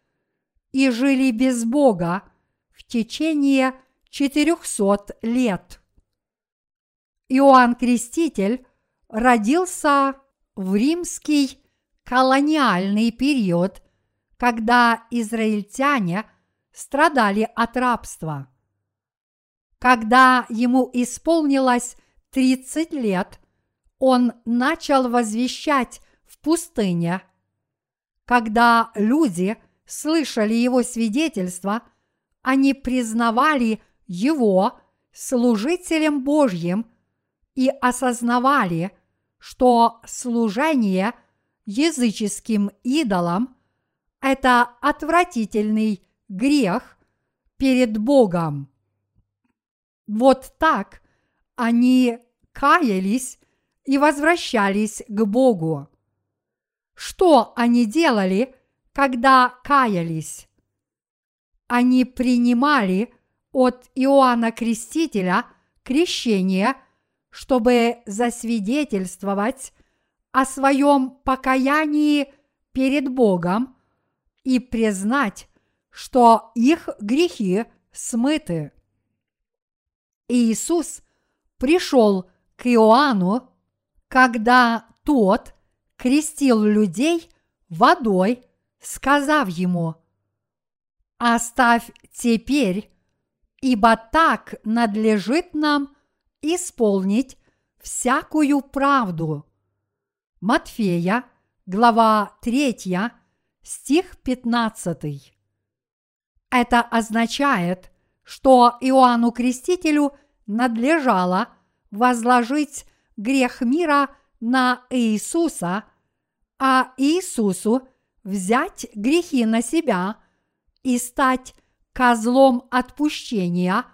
[0.71, 2.23] и жили без Бога
[2.71, 3.73] в течение
[4.09, 5.81] 400 лет.
[7.29, 8.65] Иоанн Креститель
[9.09, 10.15] родился
[10.55, 11.59] в римский
[12.03, 13.81] колониальный период,
[14.37, 16.25] когда израильтяне
[16.71, 18.47] страдали от рабства.
[19.79, 21.97] Когда ему исполнилось
[22.31, 23.39] 30 лет,
[23.99, 27.21] он начал возвещать в пустыне.
[28.25, 31.81] Когда люди слышали его свидетельство,
[32.41, 34.79] они признавали его
[35.11, 36.85] служителем Божьим
[37.55, 38.91] и осознавали,
[39.39, 41.13] что служение
[41.65, 43.55] языческим идолам–
[44.21, 46.97] это отвратительный грех
[47.57, 48.69] перед Богом.
[50.07, 51.01] Вот так
[51.55, 52.19] они
[52.51, 53.39] каялись
[53.85, 55.89] и возвращались к Богу.
[56.93, 58.55] Что они делали,
[58.93, 60.47] когда каялись?
[61.67, 63.13] Они принимали
[63.51, 65.45] от Иоанна Крестителя
[65.83, 66.75] крещение,
[67.29, 69.73] чтобы засвидетельствовать
[70.31, 72.33] о своем покаянии
[72.71, 73.76] перед Богом
[74.47, 75.49] и признать,
[75.89, 78.71] что их грехи смыты.
[80.29, 81.01] Иисус
[81.57, 83.49] пришел к Иоанну,
[84.07, 85.53] когда тот
[85.97, 87.29] крестил людей
[87.67, 88.45] водой,
[88.79, 89.95] сказав ему,
[91.17, 92.89] «Оставь теперь,
[93.59, 95.93] ибо так надлежит нам
[96.41, 97.37] исполнить
[97.81, 99.45] всякую правду».
[100.39, 101.25] Матфея,
[101.65, 103.11] глава 3,
[103.67, 105.33] стих 15.
[106.49, 107.91] Это означает,
[108.23, 110.13] что Иоанну Крестителю
[110.45, 111.49] надлежало
[111.91, 112.85] возложить
[113.17, 114.09] грех мира
[114.39, 115.83] на Иисуса,
[116.57, 117.87] а Иисусу
[118.23, 120.17] взять грехи на себя
[120.83, 121.53] и стать
[121.91, 123.85] козлом отпущения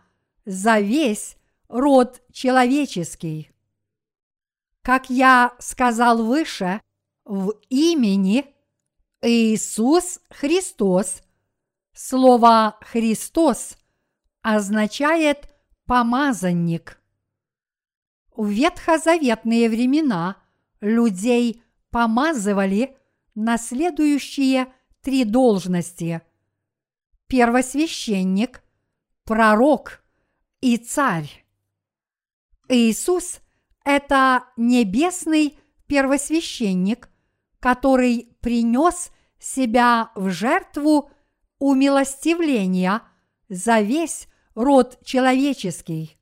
[0.45, 1.36] за весь
[1.67, 3.49] род человеческий.
[4.84, 6.82] Как я сказал выше,
[7.26, 8.53] в имени
[9.26, 11.24] Иисус Христос
[11.93, 13.78] слово Христос
[14.41, 15.47] означает
[15.86, 17.01] помазанник.
[18.36, 20.43] В ветхозаветные времена
[20.82, 22.97] людей помазывали
[23.34, 24.67] на следующие
[25.01, 26.21] три должности–
[27.28, 28.61] первосвященник,
[29.24, 30.03] пророк
[30.59, 31.45] и царь.
[32.67, 33.39] Иисус–
[33.86, 35.57] это небесный
[35.88, 37.07] первосвященник,
[37.61, 39.12] который принес
[39.43, 41.11] себя в жертву
[41.59, 43.01] умилостивления
[43.49, 46.17] за весь род человеческий.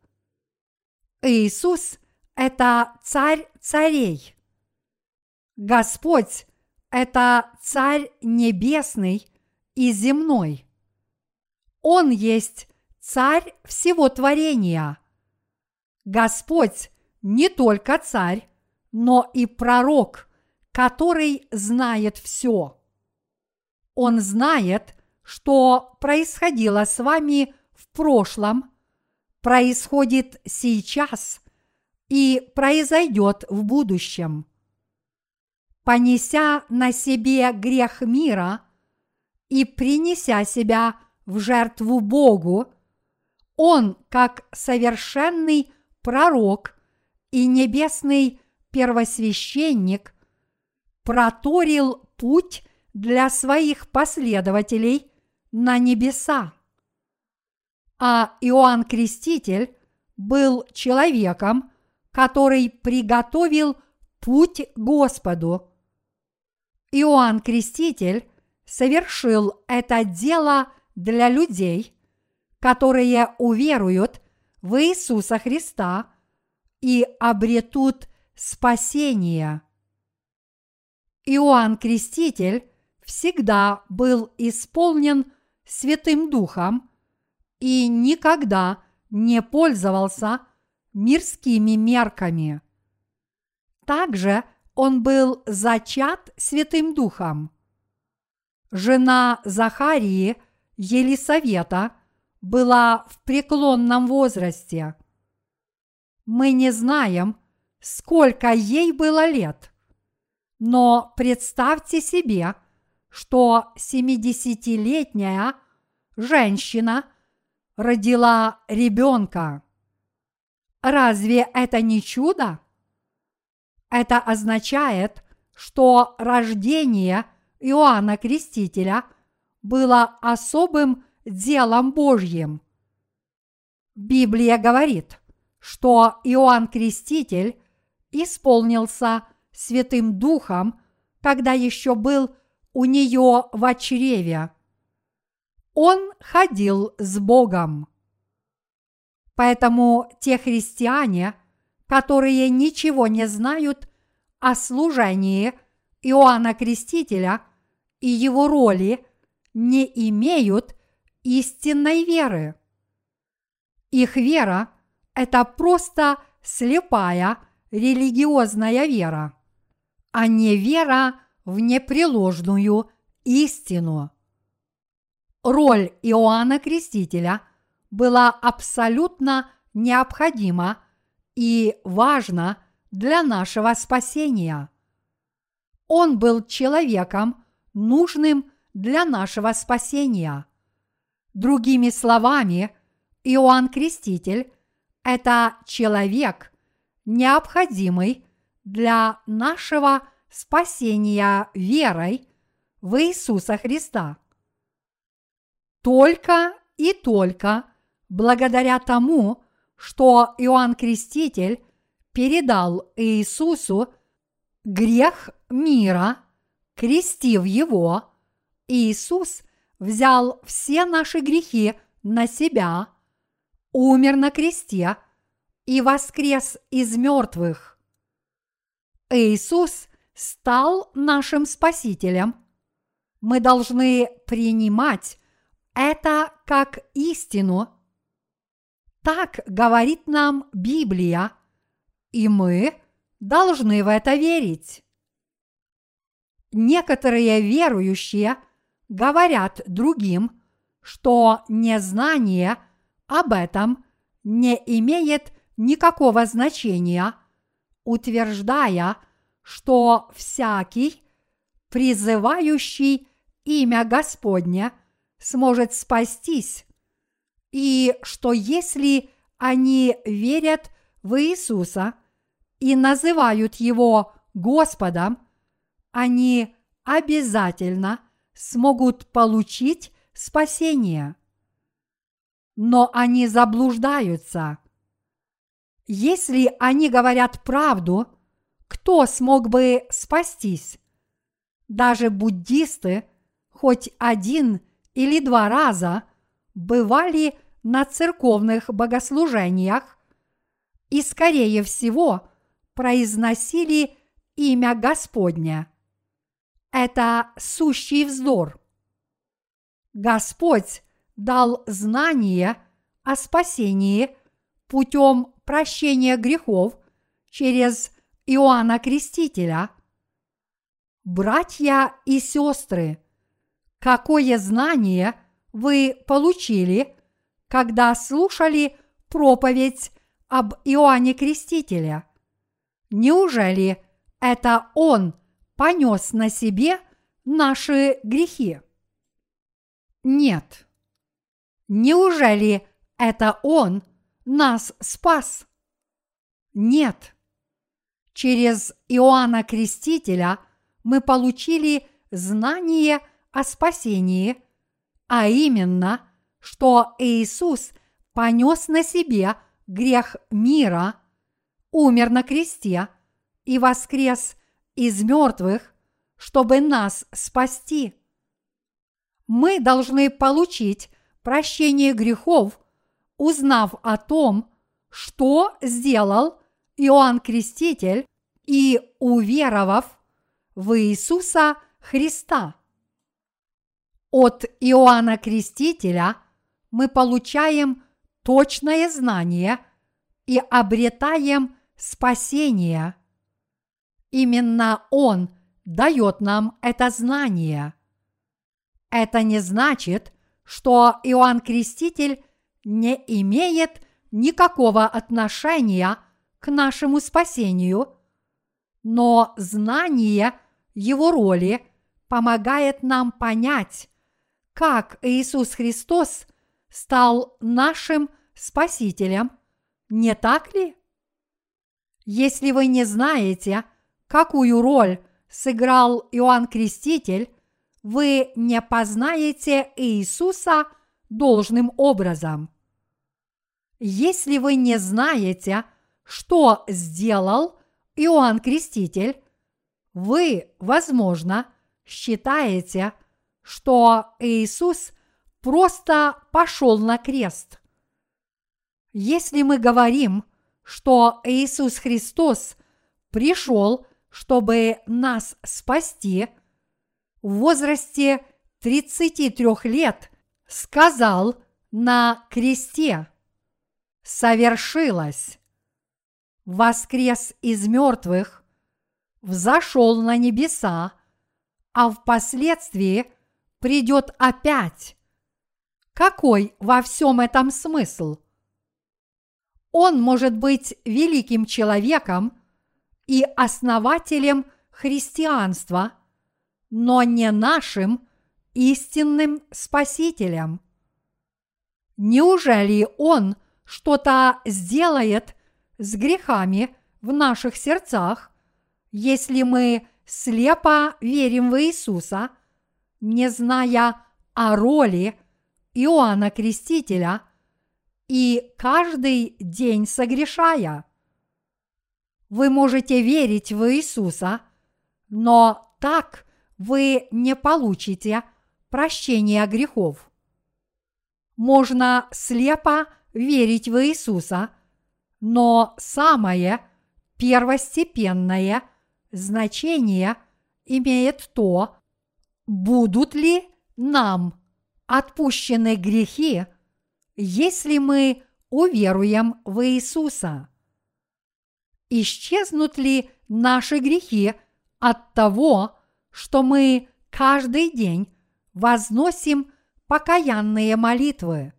[1.22, 2.00] Иисус–
[2.36, 4.36] это царь царей.
[5.56, 6.48] Господь–
[6.90, 9.28] это царь небесный
[9.76, 10.66] и земной.
[11.82, 12.68] Он есть
[13.00, 14.98] царь всего творения.
[16.06, 16.90] Господь
[17.22, 18.50] не только царь,
[18.92, 20.28] но и пророк,
[20.72, 22.81] который знает все.
[23.96, 28.72] Он знает, что происходило с вами в прошлом,
[29.42, 31.42] происходит сейчас
[32.10, 34.46] и произойдет в будущем.
[35.84, 38.62] Понеся на себе грех мира
[39.50, 42.74] и принеся себя в жертву Богу,
[43.56, 45.72] Он, как совершенный
[46.02, 46.78] пророк
[47.32, 48.40] и небесный
[48.72, 50.14] первосвященник,
[51.04, 52.64] проторил путь
[52.94, 55.12] для своих последователей
[55.52, 56.54] на небеса.
[58.00, 59.76] А Иоанн Креститель
[60.18, 61.72] был человеком,
[62.12, 63.78] который приготовил
[64.20, 65.72] путь Господу.
[66.92, 68.28] Иоанн Креститель
[68.66, 71.96] совершил это дело для людей,
[72.60, 74.22] которые уверуют
[74.62, 76.08] в Иисуса Христа
[76.82, 79.62] и обретут спасение.
[81.26, 82.71] Иоанн Креститель
[83.12, 85.34] всегда был исполнен
[85.66, 86.90] Святым Духом
[87.60, 90.40] и никогда не пользовался
[90.94, 92.62] мирскими мерками.
[93.86, 94.46] Также
[94.76, 97.52] он был зачат Святым Духом.
[98.72, 100.38] Жена Захарии,
[100.78, 101.92] Елисавета,
[102.40, 104.96] была в преклонном возрасте.
[106.26, 107.36] Мы не знаем,
[107.82, 109.74] сколько ей было лет,
[110.60, 112.56] но представьте себе,
[113.12, 115.56] что 70-летняя
[116.16, 117.06] женщина
[117.76, 119.64] родила ребенка.
[120.82, 122.60] Разве это не чудо?
[123.90, 127.26] Это означает, что рождение
[127.60, 129.04] Иоанна Крестителя
[129.62, 132.62] было особым делом Божьим.
[133.94, 135.20] Библия говорит,
[135.60, 137.62] что Иоанн Креститель
[138.10, 140.80] исполнился Святым Духом,
[141.22, 142.32] когда еще был
[142.74, 144.52] у нее в чреве.
[145.74, 147.88] Он ходил с Богом.
[149.36, 151.34] Поэтому те христиане,
[151.88, 153.90] которые ничего не знают
[154.40, 155.54] о служении
[156.02, 157.42] Иоанна Крестителя
[158.00, 159.06] и его роли,
[159.54, 160.76] не имеют
[161.24, 162.56] истинной веры.
[163.92, 164.72] Их вера–
[165.14, 167.38] это просто слепая
[167.72, 169.34] религиозная вера,
[170.12, 172.90] а не вера в непреложную
[173.24, 174.12] истину.
[175.44, 177.42] Роль Иоанна Крестителя
[177.90, 180.78] была абсолютно необходима
[181.36, 182.58] и важна
[182.92, 184.70] для нашего спасения.
[185.88, 190.46] Он был человеком, нужным для нашего спасения.
[191.34, 192.76] Другими словами,
[193.24, 194.52] Иоанн Креститель–
[195.04, 196.52] это человек,
[197.06, 198.26] необходимый
[198.64, 200.11] для нашего спасения
[201.54, 202.28] верой
[202.82, 204.18] в Иисуса Христа.
[205.82, 207.66] Только и только
[208.10, 209.44] благодаря тому,
[209.76, 211.64] что Иоанн Креститель
[212.12, 213.94] передал Иисусу
[214.64, 216.18] грех мира,
[216.76, 218.06] крестив его,
[218.68, 219.44] Иисус
[219.80, 221.74] взял все наши грехи
[222.04, 222.90] на себя,
[223.72, 224.98] умер на кресте
[225.66, 227.80] и воскрес из мертвых.
[229.10, 229.88] Иисус
[230.22, 232.36] стал нашим Спасителем.
[233.22, 235.18] Мы должны принимать
[235.74, 237.70] это как истину.
[239.02, 241.32] Так говорит нам Библия,
[242.12, 242.76] и мы
[243.20, 244.84] должны в это верить.
[246.52, 248.38] Некоторые верующие
[248.90, 250.40] говорят другим,
[250.82, 252.58] что незнание
[253.08, 253.84] об этом
[254.24, 257.16] не имеет никакого значения,
[257.86, 259.11] утверждая, что
[260.14, 261.04] всякий,
[261.70, 263.08] призывающий
[263.44, 264.72] имя Господне,
[265.18, 266.66] сможет спастись,
[267.52, 270.72] и что если они верят
[271.04, 271.96] в Иисуса
[272.60, 275.20] и называют Его Господом,
[275.92, 278.00] они обязательно
[278.34, 281.16] смогут получить спасение.
[282.56, 284.60] Но они заблуждаются.
[285.88, 288.08] Если они говорят правду,
[288.72, 290.80] кто смог бы спастись?
[291.68, 293.04] Даже буддисты
[293.50, 294.62] хоть один
[294.94, 296.04] или два раза
[296.56, 299.98] бывали на церковных богослужениях
[300.90, 302.30] и, скорее всего,
[302.74, 303.98] произносили
[304.38, 305.70] имя Господня.
[306.72, 308.58] Это сущий вздор.
[309.92, 310.82] Господь
[311.18, 312.56] дал знание
[313.04, 314.16] о спасении
[314.68, 316.78] путем прощения грехов
[317.30, 317.92] через
[318.34, 319.72] Иоанна Крестителя.
[321.04, 323.04] Братья и сестры,
[323.80, 325.20] какое знание
[325.52, 326.96] вы получили,
[327.48, 328.78] когда слушали
[329.10, 329.92] проповедь
[330.30, 332.04] об Иоанне Крестителе?
[332.90, 333.84] Неужели
[334.22, 335.14] это он
[335.58, 336.80] понес на себе
[337.26, 338.62] наши грехи?
[340.04, 340.68] Нет.
[341.68, 342.68] Неужели
[342.98, 343.84] это Он
[344.26, 345.48] нас спас?
[346.54, 347.11] Нет.
[348.14, 350.40] Через Иоанна Крестителя
[350.84, 353.00] мы получили знание
[353.32, 354.42] о спасении,
[355.08, 356.02] а именно,
[356.40, 357.72] что Иисус
[358.14, 359.36] понес на себе
[359.68, 360.96] грех мира,
[361.72, 362.90] умер на кресте
[363.46, 364.36] и воскрес
[364.76, 365.74] из мертвых,
[366.18, 367.96] чтобы нас спасти.
[369.28, 370.90] Мы должны получить
[371.24, 372.60] прощение грехов,
[373.18, 374.52] узнав о том,
[374.90, 376.41] что сделал
[376.78, 378.06] Иоанн Креститель
[378.46, 380.00] и уверовав
[380.56, 382.56] в Иисуса Христа.
[384.12, 386.18] От Иоанна Крестителя
[386.70, 387.84] мы получаем
[388.24, 389.60] точное знание
[390.26, 392.96] и обретаем спасение.
[394.12, 395.30] Именно Он
[395.66, 397.74] дает нам это знание.
[398.90, 400.12] Это не значит,
[400.44, 402.24] что Иоанн Креститель
[402.66, 406.00] не имеет никакого отношения к
[406.48, 407.98] нашему спасению,
[408.84, 410.34] но знание
[410.74, 411.66] его роли
[412.08, 413.90] помогает нам понять,
[414.54, 416.26] как Иисус Христос
[416.70, 419.32] стал нашим Спасителем,
[419.90, 420.76] не так ли?
[422.06, 423.66] Если вы не знаете,
[424.08, 427.30] какую роль сыграл Иоанн Креститель,
[427.84, 430.66] вы не познаете Иисуса
[431.10, 432.50] должным образом.
[433.80, 435.66] Если вы не знаете,
[436.04, 437.60] что сделал
[437.96, 439.22] Иоанн Креститель,
[439.94, 441.48] вы, возможно,
[441.86, 442.94] считаете,
[443.42, 444.94] что Иисус
[445.42, 447.60] просто пошел на крест.
[448.94, 450.24] Если мы говорим,
[450.64, 452.56] что Иисус Христос
[453.10, 456.28] пришел, чтобы нас спасти,
[457.22, 458.26] в возрасте
[458.60, 460.12] 33 лет
[460.48, 461.36] сказал
[461.72, 463.08] на кресте
[464.04, 465.41] «Совершилось!»
[466.46, 468.44] Воскрес из мертвых,
[469.22, 470.94] взошел на небеса,
[471.74, 473.12] а впоследствии
[473.60, 474.98] придет опять.
[475.94, 478.18] Какой во всем этом смысл?
[479.72, 482.38] Он может быть великим человеком
[483.08, 485.94] и основателем христианства,
[486.70, 488.08] но не нашим
[488.54, 490.60] истинным спасителем.
[491.98, 495.36] Неужели он что-то сделает
[495.82, 498.32] с грехами в наших сердцах,
[498.92, 502.30] если мы слепо верим в Иисуса,
[503.00, 504.06] не зная
[504.36, 505.20] о роли
[505.74, 507.24] Иоанна Крестителя
[508.08, 510.86] и каждый день согрешая.
[512.30, 514.42] Вы можете верить в Иисуса,
[515.10, 516.28] но так
[516.60, 518.22] вы не получите
[518.70, 520.12] прощения грехов.
[521.38, 524.52] Можно слепо верить в Иисуса–
[525.22, 526.60] но самое
[527.18, 528.64] первостепенное
[529.12, 530.18] значение
[530.66, 531.78] имеет то,
[532.48, 533.48] будут ли
[533.78, 534.42] нам
[534.88, 536.46] отпущены грехи,
[537.16, 540.50] если мы уверуем в Иисуса.
[541.90, 544.34] Исчезнут ли наши грехи
[544.80, 545.78] от того,
[546.10, 548.14] что мы каждый день
[548.54, 549.52] возносим
[549.88, 551.54] покаянные молитвы?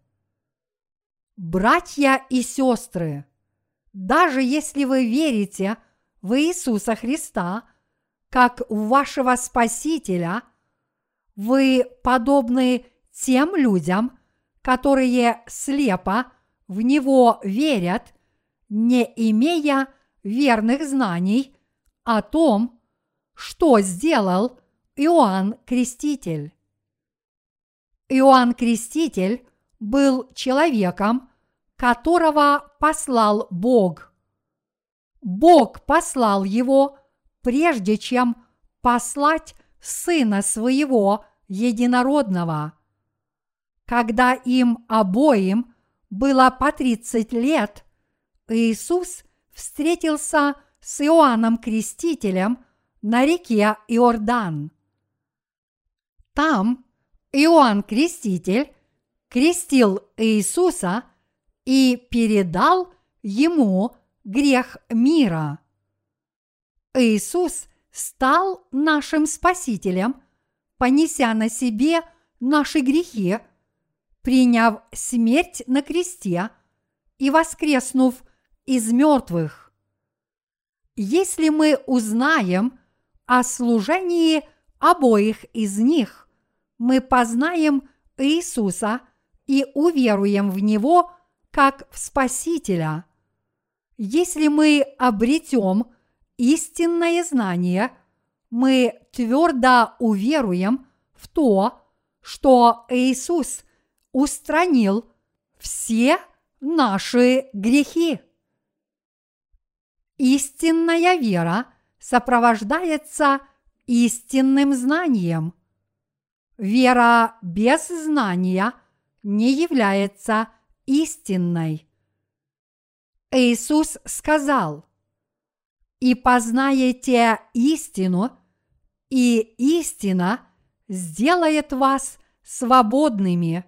[1.36, 3.24] Братья и сестры,
[3.92, 5.76] даже если вы верите
[6.20, 7.64] в Иисуса Христа
[8.30, 10.42] как в вашего Спасителя,
[11.36, 14.18] вы подобны тем людям,
[14.62, 16.32] которые слепо
[16.68, 18.14] в Него верят,
[18.68, 19.88] не имея
[20.22, 21.54] верных знаний
[22.04, 22.80] о том,
[23.34, 24.58] что сделал
[24.96, 26.54] Иоанн Креститель.
[28.08, 29.46] Иоанн Креститель
[29.80, 31.28] был человеком,
[31.82, 34.12] которого послал Бог.
[35.20, 36.96] Бог послал его,
[37.40, 38.36] прежде чем
[38.82, 42.78] послать Сына Своего Единородного.
[43.84, 45.74] Когда им обоим
[46.08, 47.84] было по тридцать лет,
[48.46, 52.64] Иисус встретился с Иоанном Крестителем
[53.02, 54.70] на реке Иордан.
[56.32, 56.84] Там
[57.32, 58.72] Иоанн Креститель
[59.28, 61.06] крестил Иисуса–
[61.64, 62.92] и передал
[63.22, 65.58] ему грех мира.
[66.94, 70.22] Иисус стал нашим Спасителем,
[70.76, 72.02] понеся на себе
[72.40, 73.38] наши грехи,
[74.22, 76.50] приняв смерть на кресте
[77.18, 78.22] и воскреснув
[78.66, 79.72] из мертвых.
[80.94, 82.78] Если мы узнаем
[83.26, 84.42] о служении
[84.78, 86.28] обоих из них,
[86.78, 87.88] мы познаем
[88.18, 89.00] Иисуса
[89.46, 91.12] и уверуем в Него–
[91.52, 93.04] как в Спасителя.
[93.96, 95.92] Если мы обретем
[96.38, 97.92] истинное знание,
[98.50, 101.80] мы твердо уверуем в то,
[102.20, 103.64] что Иисус
[104.12, 105.08] устранил
[105.58, 106.18] все
[106.60, 108.20] наши грехи.
[110.16, 111.66] Истинная вера
[111.98, 113.40] сопровождается
[113.86, 115.54] истинным знанием.
[116.56, 118.72] Вера без знания
[119.22, 120.48] не является
[120.86, 121.88] истинной.
[123.30, 124.86] Иисус сказал,
[126.00, 128.38] «И познаете истину,
[129.08, 130.46] и истина
[130.88, 133.64] сделает вас свободными».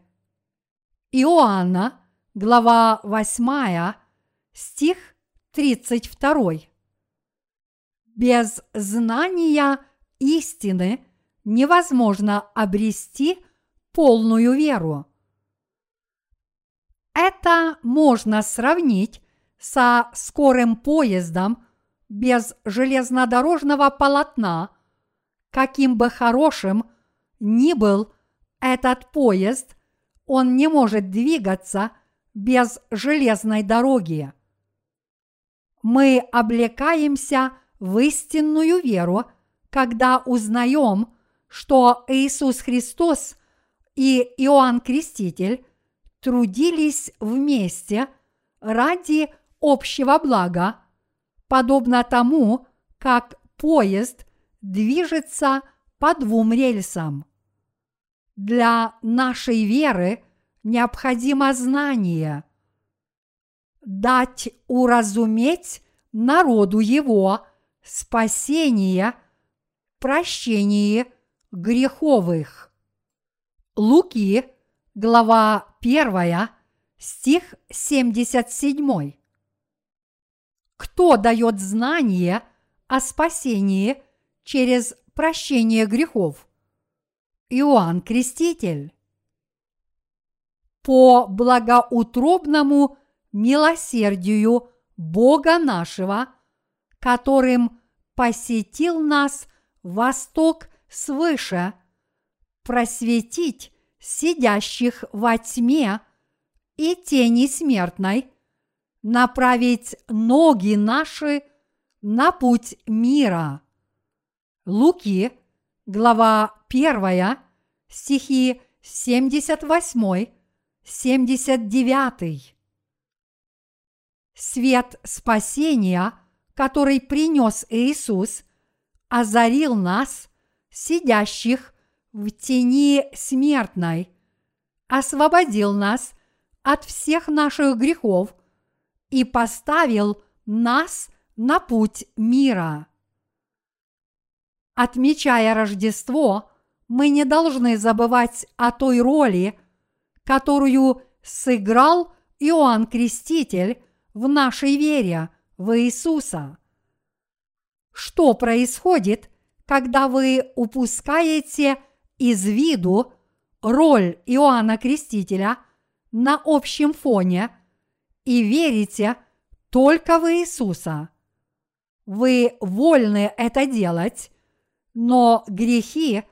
[1.12, 2.00] Иоанна,
[2.34, 3.94] глава 8,
[4.52, 4.96] стих
[5.52, 6.68] 32.
[8.16, 9.78] Без знания
[10.18, 11.06] истины
[11.44, 13.38] невозможно обрести
[13.92, 15.06] полную веру.
[17.14, 19.22] Это можно сравнить
[19.58, 21.64] со скорым поездом
[22.08, 24.70] без железнодорожного полотна,
[25.50, 26.90] каким бы хорошим
[27.40, 28.12] ни был
[28.60, 29.76] этот поезд,
[30.26, 31.92] он не может двигаться
[32.34, 34.32] без железной дороги.
[35.82, 39.26] Мы облекаемся в истинную веру,
[39.70, 41.14] когда узнаем,
[41.46, 43.36] что Иисус Христос
[43.94, 45.64] и Иоанн Креститель
[46.24, 48.08] трудились вместе
[48.60, 49.28] ради
[49.60, 50.80] общего блага,
[51.48, 52.66] подобно тому,
[52.96, 54.26] как поезд
[54.62, 55.60] движется
[55.98, 57.26] по двум рельсам.
[58.36, 60.24] Для нашей веры
[60.62, 62.44] необходимо знание.
[63.82, 67.46] Дать уразуметь народу его
[67.82, 69.12] спасение,
[69.98, 71.06] прощение
[71.52, 72.72] греховых.
[73.76, 74.53] Луки,
[74.94, 76.48] глава 1,
[76.98, 79.12] стих 77.
[80.76, 82.42] Кто дает знание
[82.86, 84.02] о спасении
[84.44, 86.46] через прощение грехов?
[87.48, 88.94] Иоанн Креститель.
[90.82, 92.96] По благоутробному
[93.32, 96.28] милосердию Бога нашего,
[97.00, 97.80] которым
[98.14, 99.48] посетил нас
[99.82, 101.74] восток свыше,
[102.62, 103.73] просветить
[104.04, 106.00] сидящих во тьме
[106.76, 108.30] и тени смертной,
[109.02, 111.42] направить ноги наши
[112.02, 113.62] на путь мира.
[114.66, 115.32] Луки,
[115.86, 117.38] глава 1,
[117.88, 120.26] стихи 78,
[120.84, 122.56] 79.
[124.34, 126.12] Свет спасения,
[126.52, 128.44] который принес Иисус,
[129.08, 130.28] озарил нас,
[130.68, 131.73] сидящих
[132.14, 134.08] в тени смертной,
[134.86, 136.14] освободил нас
[136.62, 138.34] от всех наших грехов
[139.10, 142.86] и поставил нас на путь мира.
[144.76, 146.50] Отмечая Рождество,
[146.86, 149.58] мы не должны забывать о той роли,
[150.22, 156.58] которую сыграл Иоанн Креститель в нашей вере в Иисуса.
[157.92, 159.30] Что происходит,
[159.66, 161.78] когда вы упускаете
[162.18, 163.12] из виду
[163.62, 165.58] роль Иоанна Крестителя
[166.12, 167.50] на общем фоне
[168.24, 169.16] и верите
[169.70, 171.08] только в Иисуса.
[172.06, 174.30] Вы вольны это делать,
[174.92, 176.22] но грехи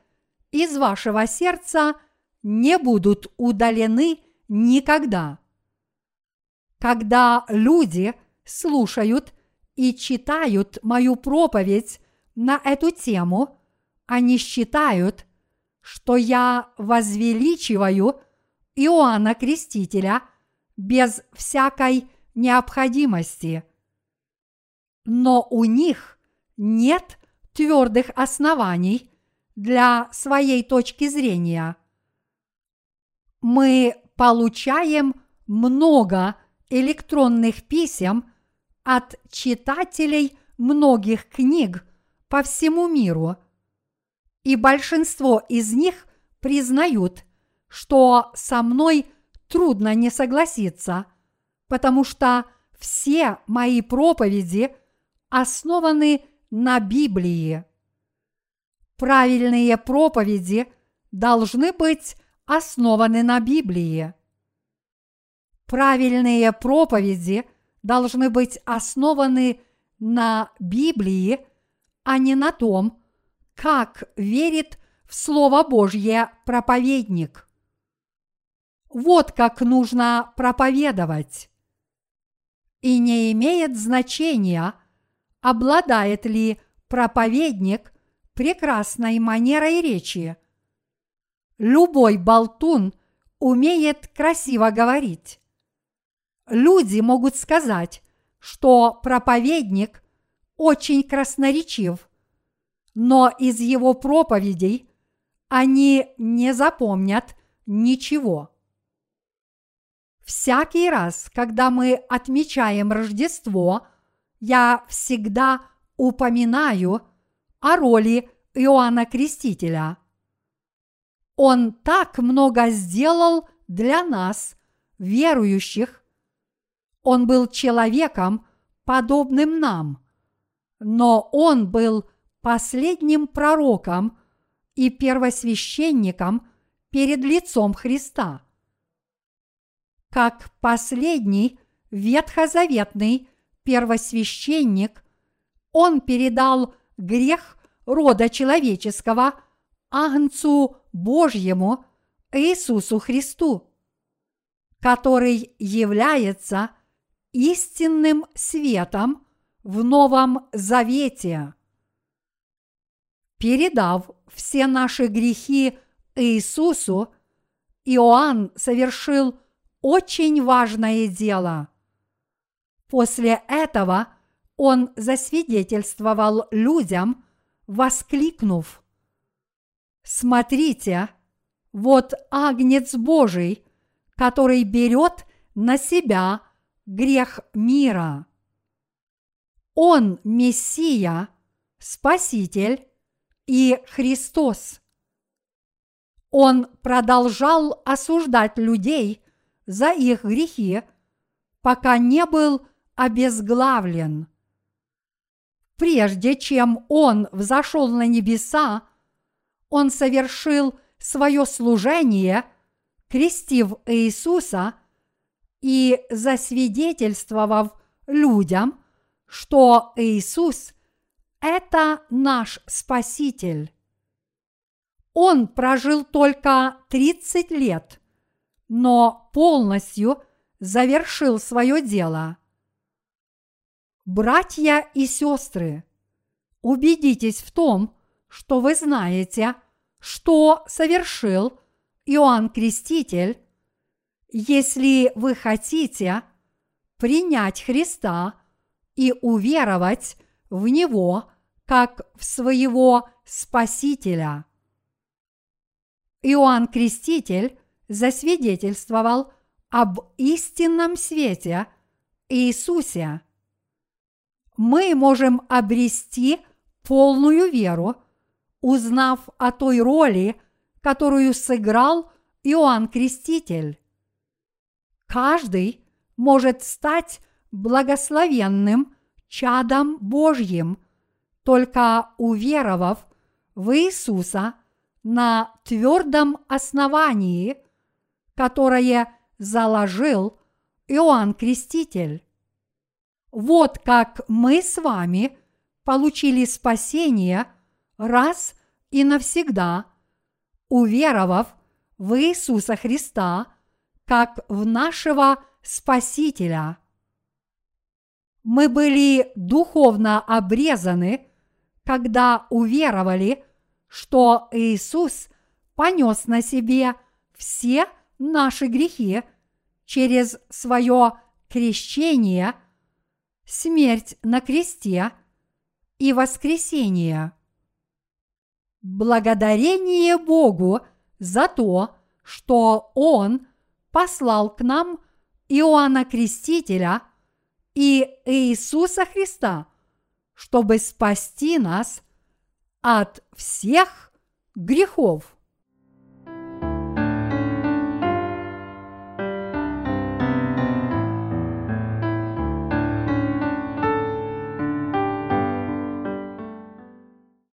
[0.51, 1.95] из вашего сердца
[2.43, 5.39] не будут удалены никогда.
[6.79, 8.15] Когда люди
[8.45, 9.33] слушают
[9.77, 12.01] и читают мою проповедь
[12.35, 13.59] на эту тему,
[14.07, 15.27] они считают,
[15.83, 18.21] что я возвеличиваю
[18.77, 20.23] Иоанна Крестителя
[20.77, 23.65] без всякой необходимости.
[25.05, 26.19] Но у них
[26.57, 27.19] нет
[27.53, 29.11] твердых оснований
[29.57, 31.77] для своей точки зрения.
[33.41, 36.37] Мы получаем много
[36.71, 38.33] электронных писем
[38.85, 41.85] от читателей многих книг
[42.29, 43.37] по всему миру–
[44.45, 46.07] и большинство из них
[46.41, 47.25] признают,
[47.69, 49.07] что со мной
[49.49, 51.07] трудно не согласиться,
[51.69, 52.45] потому что
[52.79, 54.75] все мои проповеди
[55.31, 57.65] основаны на Библии.
[58.97, 60.73] Правильные проповеди
[61.11, 62.17] должны быть
[62.47, 64.15] основаны на Библии.
[65.67, 67.45] Правильные проповеди
[67.83, 69.61] должны быть основаны
[69.99, 71.47] на Библии,
[72.05, 73.02] а не на том,
[73.63, 77.49] как верит в Слово Божье проповедник.
[78.89, 81.49] Вот как нужно проповедовать.
[82.81, 84.75] И не имеет значения,
[85.43, 87.93] обладает ли проповедник
[88.35, 90.37] прекрасной манерой речи.
[91.57, 92.93] Любой болтун
[93.39, 95.39] умеет красиво говорить.
[96.49, 98.03] Люди могут сказать,
[98.41, 100.03] что проповедник
[100.57, 102.09] очень красноречив,
[102.95, 104.89] но из его проповедей
[105.49, 107.37] они не запомнят
[107.67, 108.51] ничего.
[110.25, 113.87] Всякий раз, когда мы отмечаем Рождество,
[114.41, 115.63] я всегда
[115.97, 117.03] упоминаю
[117.61, 119.99] о роли Иоанна Крестителя.
[121.37, 124.57] Он так много сделал для нас,
[124.99, 126.05] верующих.
[127.03, 128.47] Он был человеком,
[128.85, 130.05] подобным нам,
[130.79, 132.05] но он был
[132.43, 134.19] последним пророком
[134.75, 136.49] и первосвященником
[136.91, 138.43] перед лицом Христа.
[140.11, 141.59] Как последний
[141.91, 143.29] ветхозаветный
[143.63, 145.05] первосвященник,
[145.73, 149.41] он передал грех рода человеческого
[149.91, 151.85] Агнцу Божьему
[152.33, 153.71] Иисусу Христу,
[154.81, 156.71] который является
[157.33, 159.27] истинным светом
[159.63, 161.55] в Новом Завете.
[163.43, 165.77] Передав все наши грехи
[166.15, 167.13] Иисусу,
[167.85, 169.37] Иоанн совершил
[169.81, 171.67] очень важное дело.
[172.87, 174.07] После этого
[174.57, 177.25] он засвидетельствовал людям,
[177.67, 178.81] воскликнув
[180.05, 181.09] «Смотрите,
[181.73, 183.65] вот Агнец Божий,
[184.15, 185.27] который берет
[185.57, 186.43] на себя
[186.87, 188.25] грех мира.
[189.75, 191.29] Он Мессия,
[191.81, 192.87] Спаситель
[193.53, 194.81] и Христос.
[196.31, 199.23] Он продолжал осуждать людей
[199.67, 200.81] за их грехи,
[201.61, 204.27] пока не был обезглавлен.
[205.77, 208.85] Прежде чем он взошел на небеса,
[209.69, 212.47] он совершил свое служение,
[213.09, 214.77] крестив Иисуса
[215.61, 218.83] и засвидетельствовав людям,
[219.27, 220.73] что Иисус–
[221.43, 223.75] это наш Спаситель.
[225.13, 228.01] Он прожил только 30 лет,
[228.69, 230.23] но полностью
[230.61, 232.39] завершил свое дело.
[234.05, 235.85] Братья и сестры,
[236.63, 237.95] убедитесь в том,
[238.29, 239.57] что вы знаете,
[239.99, 241.59] что совершил
[242.07, 243.39] Иоанн Креститель,
[244.29, 246.23] если вы хотите
[246.97, 248.35] принять Христа
[248.95, 250.17] и уверовать
[250.49, 251.32] в Него
[251.73, 254.45] как в своего Спасителя.
[256.21, 257.59] Иоанн Креститель
[257.89, 259.33] засвидетельствовал
[259.71, 261.67] об истинном свете
[262.29, 263.23] Иисусе.
[264.59, 266.41] Мы можем обрести
[266.83, 267.97] полную веру,
[268.61, 270.39] узнав о той роли,
[270.83, 272.13] которую сыграл
[272.43, 273.81] Иоанн Креститель.
[275.07, 275.83] Каждый
[276.19, 277.21] может стать
[277.51, 278.95] благословенным
[279.27, 280.77] чадом Божьим,
[281.45, 283.07] только уверовав
[283.55, 284.55] в Иисуса
[285.03, 287.57] на твердом основании,
[288.35, 290.39] которое заложил
[290.87, 292.25] Иоанн Креститель.
[293.31, 295.37] Вот как мы с вами
[295.85, 297.47] получили спасение
[297.97, 298.55] раз
[298.91, 299.87] и навсегда,
[300.69, 301.55] уверовав
[301.99, 303.47] в Иисуса Христа
[304.05, 306.79] как в нашего Спасителя.
[308.43, 311.32] Мы были духовно обрезаны,
[311.85, 313.45] когда уверовали,
[313.89, 315.29] что Иисус
[315.75, 316.95] понес на себе
[317.37, 317.87] все
[318.19, 319.23] наши грехи
[319.85, 321.13] через свое
[321.49, 322.55] крещение,
[323.45, 325.13] смерть на кресте
[325.99, 327.33] и воскресение.
[328.81, 330.81] Благодарение Богу
[331.19, 333.47] за то, что Он
[333.91, 335.01] послал к нам
[335.49, 337.03] Иоанна Крестителя
[337.75, 339.67] и Иисуса Христа,
[340.43, 342.03] чтобы спасти нас
[342.81, 344.13] от всех
[344.57, 345.37] грехов.